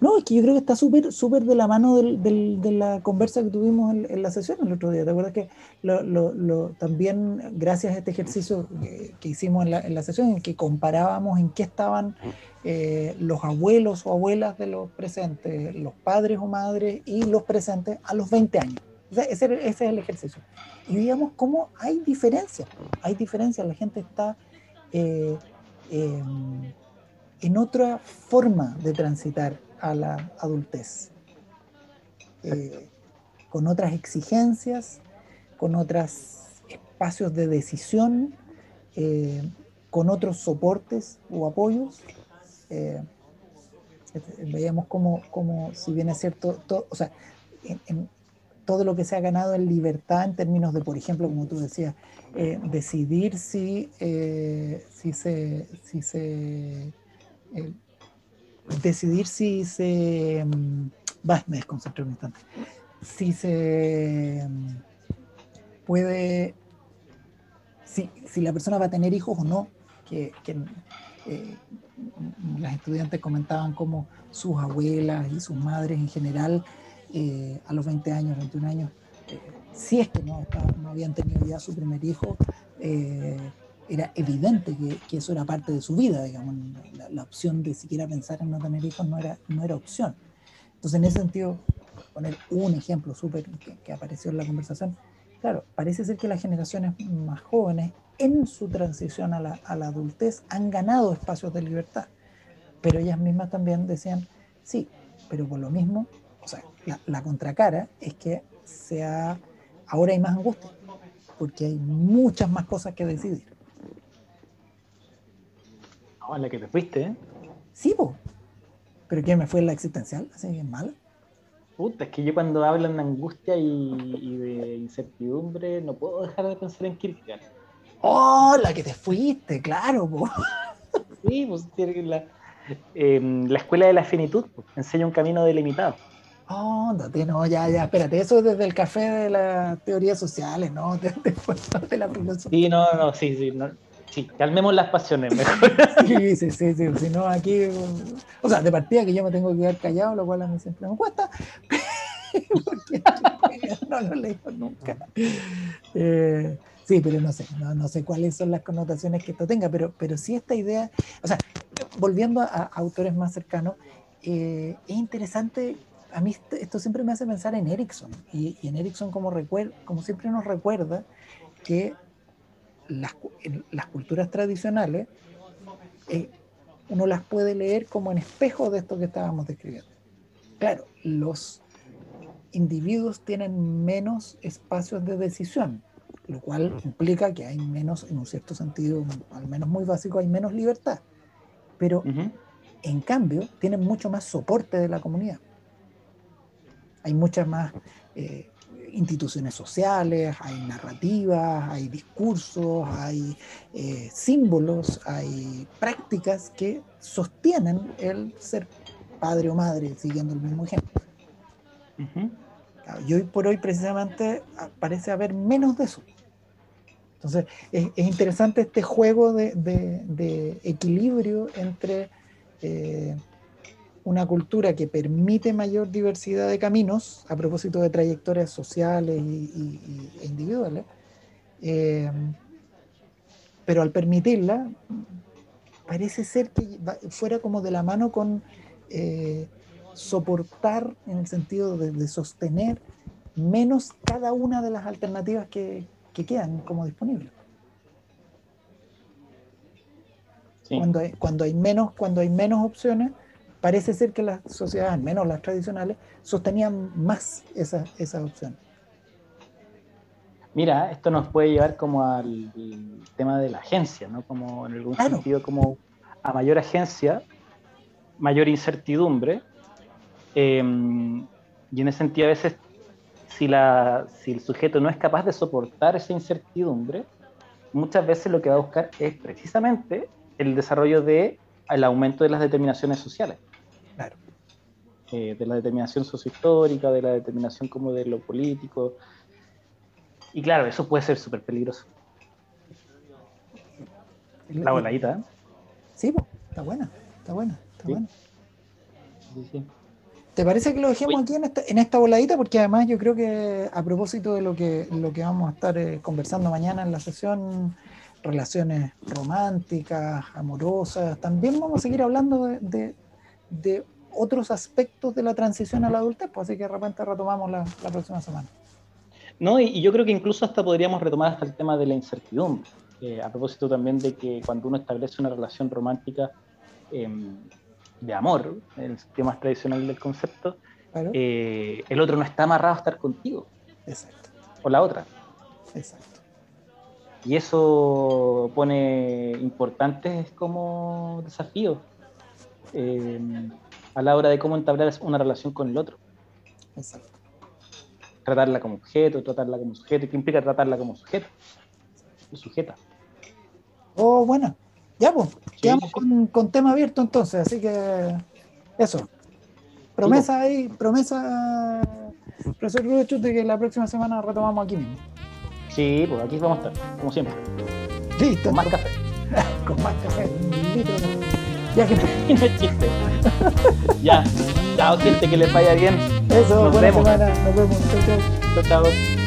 no, 0.00 0.18
es 0.18 0.24
que 0.24 0.34
yo 0.34 0.42
creo 0.42 0.54
que 0.54 0.60
está 0.60 0.76
súper 0.76 1.12
súper 1.12 1.44
de 1.44 1.54
la 1.56 1.66
mano 1.66 1.96
de 1.96 2.72
la 2.72 3.00
conversa 3.00 3.42
que 3.42 3.50
tuvimos 3.50 3.92
en, 3.92 4.22
la 4.22 4.30
sesión 4.30 4.58
el 4.64 4.72
otro 4.72 4.90
día. 4.90 5.04
¿Te 5.04 5.10
acuerdas 5.10 5.32
que 5.32 5.48
también, 6.78 7.42
gracias 7.58 7.94
a 7.94 7.98
este 7.98 8.12
ejercicio 8.12 8.68
que, 9.18 9.28
hicimos 9.28 9.64
en 9.64 9.72
la, 9.72 9.80
en 9.80 9.94
la, 9.94 10.02
sesión, 10.02 10.28
en 10.28 10.40
que 10.40 10.54
comparábamos 10.54 11.38
en 11.38 11.50
qué 11.50 11.64
estaban 11.64 12.16
eh, 12.62 13.16
los 13.18 13.42
abuelos 13.42 14.06
o 14.06 14.12
abuelas 14.12 14.58
de 14.58 14.66
los 14.66 14.90
presentes, 14.90 15.74
los 15.74 15.92
padres 15.92 16.38
o 16.38 16.46
madres 16.46 17.02
y 17.04 17.24
los 17.24 17.42
presentes 17.42 17.98
a 18.04 18.14
los 18.14 18.30
20 18.30 18.58
años. 18.58 18.80
ese, 19.10 19.68
es 19.68 19.80
el 19.80 19.98
ejercicio. 19.98 20.40
Y 20.88 20.96
digamos 20.96 21.32
cómo 21.36 21.70
hay 21.78 22.00
diferencias. 22.00 22.68
Hay 23.02 23.14
diferencias. 23.14 23.66
La 23.66 23.74
gente 23.74 24.00
está 24.00 24.36
eh, 24.92 25.36
em, 25.90 26.72
en 27.40 27.56
otra 27.56 27.98
forma 27.98 28.76
de 28.82 28.92
transitar 28.92 29.58
a 29.80 29.94
la 29.94 30.32
adultez. 30.38 31.10
Eh, 32.42 32.88
con 33.48 33.66
otras 33.66 33.92
exigencias, 33.92 35.00
con 35.56 35.74
otros 35.74 36.46
espacios 36.68 37.34
de 37.34 37.48
decisión, 37.48 38.34
con 39.90 40.10
otros 40.10 40.36
soportes 40.36 41.18
o 41.30 41.46
apoyos 41.46 42.02
eh, 42.70 43.02
veíamos 44.44 44.86
como, 44.86 45.22
como, 45.30 45.74
si 45.74 45.92
bien 45.92 46.08
es 46.08 46.18
cierto, 46.18 46.62
o 46.88 46.96
sea, 46.96 47.12
en, 47.64 48.08
todo 48.64 48.84
lo 48.84 48.94
que 48.94 49.04
se 49.04 49.16
ha 49.16 49.20
ganado 49.20 49.54
en 49.54 49.66
libertad 49.66 50.24
en 50.24 50.36
términos 50.36 50.72
de, 50.72 50.80
por 50.80 50.96
ejemplo, 50.96 51.28
como 51.28 51.46
tú 51.46 51.58
decías, 51.58 51.94
eh, 52.36 52.58
decidir 52.70 53.36
si, 53.38 53.90
eh, 53.98 54.84
si 54.92 55.12
se, 55.12 55.66
si 55.82 56.02
se 56.02 56.92
decidir 58.82 59.26
si 59.26 59.64
se, 59.64 60.44
mm, 60.44 61.28
va, 61.28 61.42
me 61.46 61.56
desconcentré 61.56 62.04
un 62.04 62.10
instante, 62.10 62.40
si 63.02 63.32
se 63.32 64.46
mm, 64.48 64.76
puede, 65.86 66.54
si, 67.84 68.10
si 68.26 68.40
la 68.40 68.52
persona 68.52 68.78
va 68.78 68.86
a 68.86 68.90
tener 68.90 69.12
hijos 69.12 69.38
o 69.38 69.44
no, 69.44 69.68
que, 70.08 70.32
que 70.44 70.56
las 72.58 72.74
estudiantes 72.74 73.20
comentaban 73.20 73.72
cómo 73.72 74.08
sus 74.30 74.58
abuelas 74.58 75.30
y 75.32 75.40
sus 75.40 75.56
madres 75.56 75.98
en 75.98 76.08
general, 76.08 76.64
eh, 77.12 77.60
a 77.66 77.72
los 77.72 77.86
20 77.86 78.12
años, 78.12 78.38
21 78.38 78.68
años, 78.68 78.90
eh, 79.28 79.40
si 79.72 80.00
es 80.00 80.08
que 80.08 80.22
no, 80.22 80.46
no, 80.82 80.90
habían 80.90 81.14
tenido 81.14 81.44
ya 81.46 81.58
su 81.58 81.74
primer 81.74 82.04
hijo, 82.04 82.36
eh, 82.78 83.38
era 83.90 84.12
evidente 84.14 84.76
que, 85.08 85.16
eso 85.16 85.32
era 85.32 85.44
parte 85.44 85.72
de 85.72 85.82
su 85.82 85.96
vida, 85.96 86.22
digamos, 86.22 86.54
la, 87.10 87.22
opción 87.22 87.62
de 87.62 87.74
siquiera 87.74 88.06
pensar 88.06 88.40
en 88.40 88.50
no 88.50 88.58
tener 88.58 88.84
hijos 88.84 89.06
no 89.06 89.18
era, 89.18 89.38
no 89.48 89.64
era 89.64 89.74
opción. 89.74 90.14
Entonces, 90.76 90.98
en 90.98 91.04
ese 91.04 91.18
sentido, 91.18 91.58
poner 92.14 92.36
un 92.50 92.74
ejemplo 92.74 93.14
súper 93.14 93.44
que, 93.58 93.76
que 93.78 93.92
apareció 93.92 94.30
en 94.30 94.36
la 94.36 94.46
conversación, 94.46 94.96
claro, 95.40 95.64
parece 95.74 96.04
ser 96.04 96.16
que 96.16 96.28
las 96.28 96.40
generaciones 96.40 96.94
más 97.10 97.40
jóvenes 97.40 97.92
en 98.20 98.46
su 98.46 98.68
transición 98.68 99.32
a 99.32 99.40
la, 99.40 99.58
adultez 99.64 100.44
han 100.50 100.70
ganado 100.70 101.12
espacios 101.12 101.52
de 101.54 101.62
libertad. 101.62 102.06
Pero 102.82 102.98
ellas 102.98 103.18
mismas 103.18 103.50
también 103.50 103.86
decían, 103.86 104.28
sí, 104.62 104.88
pero 105.28 105.48
por 105.48 105.58
lo 105.58 105.70
mismo, 105.70 106.06
o 106.42 106.46
sea, 106.46 106.62
la, 107.06 107.22
contracara 107.22 107.88
es 107.98 108.14
que 108.14 108.42
sea, 108.64 109.40
ahora 109.86 110.12
hay 110.12 110.18
más 110.18 110.36
angustia, 110.36 110.70
porque 111.38 111.64
hay 111.66 111.76
muchas 111.76 112.50
más 112.50 112.66
cosas 112.66 112.94
que 112.94 113.06
decidir. 113.06 113.46
Ah, 116.20 116.38
la 116.38 116.48
que 116.48 116.58
te 116.58 116.68
fuiste, 116.68 117.02
¿eh? 117.02 117.16
Sí, 117.72 117.94
vos. 117.96 118.14
¿Pero 119.08 119.22
quién 119.22 119.38
me 119.38 119.46
fue 119.46 119.62
la 119.62 119.72
existencial? 119.72 120.28
¿Así 120.34 120.48
bien 120.48 120.70
mal? 120.70 120.94
Puta, 121.76 122.04
es 122.04 122.10
que 122.10 122.22
yo 122.22 122.34
cuando 122.34 122.62
hablan 122.64 122.96
de 122.96 123.02
angustia 123.02 123.56
y, 123.56 124.36
de 124.36 124.76
incertidumbre 124.76 125.80
no 125.80 125.94
puedo 125.94 126.26
dejar 126.26 126.46
de 126.46 126.56
pensar 126.56 126.86
en 126.86 126.96
Kierkegaard. 126.96 127.40
¡Oh, 128.02 128.56
la 128.62 128.72
que 128.72 128.82
te 128.82 128.94
fuiste! 128.94 129.60
Claro, 129.60 130.08
Sí, 131.26 131.46
pues 131.46 131.66
la, 132.04 132.24
em, 132.94 133.46
la 133.46 133.58
escuela 133.58 133.86
de 133.86 133.92
la 133.92 134.04
finitud 134.04 134.46
pues, 134.54 134.66
enseña 134.76 135.06
un 135.06 135.12
camino 135.12 135.44
delimitado. 135.44 135.96
Oh, 136.48 136.92
no, 136.92 137.46
ya, 137.46 137.68
ya, 137.68 137.84
espérate, 137.84 138.18
eso 138.18 138.38
es 138.38 138.44
desde 138.44 138.64
el 138.64 138.74
café 138.74 139.00
de 139.00 139.30
las 139.30 139.80
teorías 139.84 140.18
sociales, 140.18 140.72
¿no? 140.72 140.96
de 141.88 141.96
la 141.96 142.08
filosofía. 142.08 142.50
Sí, 142.50 142.68
no, 142.68 142.92
no, 142.94 143.14
sí, 143.14 143.36
sí, 143.36 143.52
sí, 144.10 144.28
calmemos 144.38 144.74
las 144.74 144.90
pasiones 144.90 145.34
mejor. 145.34 145.72
sí, 146.06 146.36
sí, 146.36 146.50
sí, 146.50 146.74
sí, 146.74 146.88
si 146.98 147.10
no 147.10 147.26
aquí, 147.26 147.68
o 148.42 148.48
sea, 148.48 148.60
de 148.60 148.70
partida 148.70 149.04
que 149.04 149.14
yo 149.14 149.24
me 149.24 149.30
tengo 149.30 149.50
que 149.52 149.58
quedar 149.58 149.76
callado, 149.78 150.14
lo 150.14 150.26
cual 150.26 150.42
a 150.42 150.46
mí 150.46 150.58
siempre 150.58 150.88
me 150.88 150.96
cuesta, 150.96 151.30
porque 152.64 153.02
no 153.88 154.00
lo 154.00 154.14
leo 154.14 154.38
nunca. 154.50 154.96
Eh, 155.94 156.58
Sí, 156.90 157.00
pero 157.00 157.20
no 157.20 157.32
sé, 157.32 157.46
no, 157.56 157.86
sé 157.86 158.02
cuáles 158.02 158.36
son 158.36 158.50
las 158.50 158.62
connotaciones 158.62 159.22
que 159.22 159.30
esto 159.30 159.46
tenga, 159.46 159.68
pero, 159.68 159.94
pero 159.96 160.18
sí 160.18 160.34
esta 160.34 160.56
idea, 160.56 160.90
o 161.22 161.28
sea, 161.28 161.38
volviendo 162.00 162.40
a, 162.40 162.64
autores 162.64 163.14
más 163.14 163.32
cercanos, 163.32 163.74
eh, 164.24 164.76
es 164.88 164.96
interesante, 164.96 165.76
a 166.12 166.20
mí 166.20 166.34
esto 166.50 166.80
siempre 166.80 167.04
me 167.04 167.12
hace 167.12 167.26
pensar 167.26 167.54
en 167.54 167.68
Erickson, 167.68 168.10
y, 168.32 168.58
en 168.64 168.76
Erickson 168.76 169.12
como, 169.12 169.32
como 169.84 170.02
siempre 170.02 170.30
nos 170.30 170.44
recuerda 170.44 171.04
que 171.62 171.94
las, 172.90 173.16
las 173.70 173.86
culturas 173.86 174.30
tradicionales 174.30 175.08
eh, 176.08 176.30
uno 176.88 177.06
las 177.06 177.22
puede 177.22 177.54
leer 177.54 177.86
como 177.86 178.10
en 178.10 178.18
espejo 178.18 178.68
de 178.68 178.78
esto 178.80 178.98
que 178.98 179.04
estábamos 179.04 179.46
describiendo. 179.46 179.88
Claro, 180.58 180.84
los 181.04 181.62
individuos 182.52 183.24
tienen 183.24 183.84
menos 183.84 184.36
espacios 184.42 185.04
de 185.04 185.16
decisión, 185.16 185.82
lo 186.26 186.40
cual 186.40 186.74
implica 186.84 187.32
que 187.32 187.46
hay 187.46 187.58
menos, 187.58 188.10
en 188.10 188.18
un 188.18 188.26
cierto 188.26 188.54
sentido, 188.56 189.06
al 189.30 189.46
menos 189.46 189.68
muy 189.68 189.84
básico, 189.84 190.18
hay 190.18 190.26
menos 190.26 190.52
libertad. 190.52 191.00
Pero 191.78 192.02
en 192.82 193.00
cambio, 193.00 193.48
tienen 193.60 193.80
mucho 193.80 194.10
más 194.10 194.24
soporte 194.24 194.76
de 194.78 194.88
la 194.88 195.00
comunidad. 195.00 195.38
Hay 197.04 197.14
muchas 197.14 197.46
más 197.46 197.72
eh, 198.16 198.49
instituciones 198.94 199.54
sociales, 199.54 200.36
hay 200.40 200.60
narrativas, 200.60 201.68
hay 201.70 201.88
discursos, 201.88 202.88
hay 202.90 203.36
eh, 203.74 204.10
símbolos, 204.12 205.00
hay 205.06 205.66
prácticas 205.78 206.50
que 206.50 206.82
sostienen 206.98 207.92
el 207.98 208.34
ser 208.38 208.66
padre 209.18 209.50
o 209.50 209.54
madre, 209.54 209.94
siguiendo 209.96 210.34
el 210.34 210.40
mismo 210.40 210.64
ejemplo. 210.64 211.02
y 213.06 213.14
hoy 213.14 213.22
por 213.22 213.46
hoy 213.46 213.58
precisamente 213.58 214.42
parece 214.78 215.10
haber 215.10 215.34
menos 215.34 215.76
de 215.76 215.84
eso. 215.84 216.02
Entonces, 217.16 217.44
es, 217.70 217.90
interesante 217.96 218.62
este 218.62 218.80
juego 218.80 219.34
de, 219.34 220.60
equilibrio 220.64 221.48
entre 221.54 222.08
eh, 222.62 223.14
una 224.10 224.26
cultura 224.26 224.74
que 224.74 224.88
permite 224.88 225.52
mayor 225.52 225.88
diversidad 225.92 226.48
de 226.48 226.58
caminos, 226.58 227.24
a 227.28 227.36
propósito 227.36 227.80
de 227.80 227.90
trayectorias 227.90 228.50
sociales 228.50 229.22
y, 229.22 230.10
e 230.20 230.26
individuales, 230.26 230.84
eh, 231.62 232.10
pero 233.64 233.82
al 233.82 233.92
permitirla, 233.92 234.68
parece 235.86 236.24
ser 236.24 236.50
que 236.50 236.80
fuera 237.08 237.38
como 237.38 237.62
de 237.62 237.70
la 237.70 237.84
mano 237.84 238.10
con 238.10 238.42
eh, 238.88 239.46
soportar 239.94 240.92
en 241.06 241.18
el 241.18 241.28
sentido 241.28 241.78
de, 241.78 242.08
sostener 242.08 242.82
menos 243.36 243.92
cada 244.04 244.32
una 244.32 244.60
de 244.60 244.70
las 244.70 244.86
alternativas 244.86 245.46
que, 245.46 245.86
quedan 246.26 246.58
como 246.62 246.84
disponibles. 246.84 247.30
Cuando, 250.68 250.98
hay, 250.98 251.12
cuando, 251.12 251.44
hay 251.44 251.54
menos, 251.54 251.92
cuando 251.92 252.20
hay 252.20 252.28
menos 252.28 252.62
opciones, 252.62 253.12
parece 253.60 253.92
ser 253.92 254.12
que 254.12 254.22
las 254.22 254.40
sociedades, 254.46 254.94
al 254.94 255.02
menos 255.02 255.26
las 255.26 255.42
tradicionales, 255.42 255.96
sostenían 256.22 256.90
más 256.96 257.44
esa, 257.54 257.84
esa 257.98 258.22
opción. 258.22 258.56
Mira, 260.54 260.90
esto 260.90 261.10
nos 261.10 261.28
puede 261.28 261.50
llevar 261.50 261.76
como 261.76 262.04
al 262.04 262.52
tema 263.16 263.38
de 263.38 263.50
la 263.50 263.58
agencia, 263.58 264.08
¿no? 264.08 264.22
Como 264.22 264.66
en 264.66 264.72
algún 264.72 264.96
sentido, 264.96 265.42
como 265.42 265.78
a 266.22 266.32
mayor 266.32 266.58
agencia, 266.58 267.22
mayor 268.18 268.48
incertidumbre. 268.48 269.42
Em, 270.34 271.26
y 271.70 271.80
en 271.80 271.88
ese 271.88 271.98
sentido, 271.98 272.26
a 272.26 272.30
veces, 272.30 272.56
si, 273.28 273.46
la, 273.46 274.06
si 274.22 274.32
el 274.32 274.40
sujeto 274.40 274.80
no 274.80 274.88
es 274.88 274.96
capaz 274.96 275.24
de 275.24 275.32
soportar 275.32 275.94
esa 275.94 276.12
incertidumbre, 276.12 277.04
muchas 277.72 278.04
veces 278.04 278.32
lo 278.32 278.42
que 278.42 278.48
va 278.48 278.56
a 278.56 278.58
buscar 278.58 278.90
es 278.98 279.14
precisamente 279.16 280.08
el 280.38 280.56
desarrollo 280.56 281.00
de 281.00 281.38
el 281.68 281.84
aumento 281.84 282.24
de 282.24 282.30
las 282.30 282.40
determinaciones 282.40 282.98
sociales. 282.98 283.38
Claro. 284.00 284.16
Eh, 285.12 285.36
de 285.38 285.44
la 285.46 285.56
determinación 285.56 286.06
sociohistórica, 286.06 286.90
de 286.90 287.02
la 287.02 287.10
determinación 287.10 287.68
como 287.68 287.92
de 287.92 288.06
lo 288.06 288.18
político. 288.18 288.94
Y 290.32 290.40
claro, 290.40 290.66
eso 290.66 290.88
puede 290.88 291.02
ser 291.02 291.18
súper 291.18 291.42
peligroso. 291.42 291.84
La 294.48 294.72
voladita. 294.72 295.12
¿eh? 295.12 295.22
Sí, 295.94 296.14
está 296.48 296.62
buena, 296.62 296.88
está 297.18 297.34
buena, 297.34 297.60
está 297.72 297.88
buena. 297.88 298.08
¿Te 300.32 300.44
parece 300.44 300.72
que 300.72 300.80
lo 300.80 300.88
dejemos 300.88 301.22
aquí 301.22 301.34
en 301.34 301.44
esta, 301.44 301.60
en 301.68 301.76
esta 301.76 301.98
voladita? 301.98 302.38
Porque 302.38 302.58
además 302.58 302.86
yo 302.86 302.96
creo 302.96 303.14
que 303.14 303.68
a 303.70 303.82
propósito 303.82 304.34
de 304.34 304.40
lo 304.40 304.56
que, 304.56 304.88
lo 304.92 305.12
que 305.12 305.22
vamos 305.22 305.50
a 305.50 305.52
estar 305.52 305.76
eh, 305.76 305.98
conversando 306.00 306.48
mañana 306.50 306.82
en 306.82 306.90
la 306.90 307.00
sesión, 307.00 307.76
relaciones 308.22 308.92
románticas, 309.02 310.24
amorosas, 310.34 311.18
también 311.18 311.60
vamos 311.60 311.80
a 311.80 311.82
seguir 311.82 312.00
hablando 312.00 312.46
de, 312.46 312.58
de, 312.60 312.94
otros 314.12 314.50
aspectos 314.50 315.14
de 315.14 315.22
la 315.22 315.34
transición 315.34 315.84
a 315.84 315.90
la 315.90 315.98
adultez, 315.98 316.30
pues 316.32 316.48
así 316.48 316.56
que 316.56 316.64
de 316.64 316.68
repente 316.68 317.04
retomamos 317.04 317.50
la, 317.50 317.64
la 317.82 317.90
próxima 317.90 318.20
semana. 318.20 318.48
No, 319.38 319.58
y, 319.58 319.80
yo 319.80 319.90
creo 319.90 320.04
que 320.04 320.12
incluso 320.12 320.44
hasta 320.44 320.62
podríamos 320.62 321.00
retomar 321.00 321.32
hasta 321.32 321.46
el 321.46 321.54
tema 321.54 321.76
de 321.76 321.86
la 321.86 321.94
incertidumbre, 321.94 322.68
a 323.24 323.30
propósito 323.30 323.68
también 323.68 323.98
de 323.98 324.14
que 324.14 324.42
cuando 324.44 324.68
uno 324.68 324.76
establece 324.76 325.22
una 325.22 325.30
relación 325.30 325.70
romántica, 325.70 326.30
em, 326.92 327.38
de 328.00 328.14
amor, 328.14 328.58
el 328.76 328.98
más 329.24 329.40
tradicional 329.40 329.86
del 329.86 329.98
concepto, 329.98 330.56
eh, 331.12 331.82
el 331.88 332.00
otro 332.00 332.16
no 332.16 332.22
está 332.22 332.44
amarrado 332.44 332.74
a 332.74 332.78
estar 332.78 332.98
contigo. 332.98 333.46
Exacto. 333.86 334.28
O 334.62 334.68
la 334.68 334.82
otra. 334.82 335.04
Exacto. 335.74 336.20
Y 337.24 337.36
eso 337.36 338.50
pone 338.54 339.32
importantes 339.40 340.30
como 340.32 341.20
desafíos 341.24 341.78
eh, 342.72 343.20
a 343.94 344.02
la 344.02 344.16
hora 344.16 344.28
de 344.28 344.38
cómo 344.38 344.56
entablar 344.56 344.92
una 345.00 345.18
relación 345.18 345.52
con 345.52 345.70
el 345.70 345.78
otro. 345.78 345.98
Exacto. 346.76 347.08
Tratarla 348.24 348.60
como 348.60 348.74
objeto, 348.76 349.22
tratarla 349.22 349.58
como 349.58 349.74
sujeto. 349.74 350.08
¿Qué 350.08 350.16
implica 350.16 350.42
tratarla 350.42 350.76
como 350.78 350.94
sujeto? 350.94 351.26
Sujeta. 352.32 352.74
Oh, 353.96 354.24
bueno. 354.24 354.54
Ya, 354.98 355.12
pues, 355.12 355.30
quedamos 355.60 355.90
Con, 356.30 356.50
tema 356.50 356.72
abierto 356.72 357.00
entonces, 357.00 357.40
así 357.40 357.60
que 357.60 358.14
eso. 358.78 359.08
Promesa 359.96 360.40
ahí, 360.40 360.68
promesa, 360.68 361.80
profesor 362.58 362.84
Rucho, 362.84 363.18
de 363.18 363.32
que 363.32 363.44
la 363.44 363.58
próxima 363.58 363.86
semana 363.86 364.20
retomamos 364.20 364.64
aquí 364.64 364.76
mismo. 364.76 364.96
Sí, 365.70 366.06
pues 366.08 366.22
aquí 366.22 366.38
vamos 366.38 366.58
a 366.58 366.68
estar, 366.68 366.98
como 366.98 367.10
siempre. 367.12 367.34
Listo. 368.20 368.48
Con 368.50 368.56
más 368.56 368.66
café. 368.66 368.88
con 369.66 369.82
más 369.82 369.94
café. 370.02 370.28
Ya 371.76 371.86
que 371.86 371.94
no 371.94 372.02
es 372.46 372.60
chiste. 372.60 372.88
ya. 374.02 374.24
Chao, 374.76 374.98
gente, 374.98 375.28
que 375.28 375.36
les 375.36 375.52
vaya 375.52 375.74
bien. 375.74 375.98
Eso, 376.30 376.64
nos 376.64 376.72
buena 376.72 376.80
vemos. 376.90 377.04
semana. 377.04 377.28
Nos 377.44 377.54
vemos. 377.56 377.76
Chao, 377.90 378.00
chao. 378.06 378.62
Chao, 378.68 378.82
chao. 378.84 379.19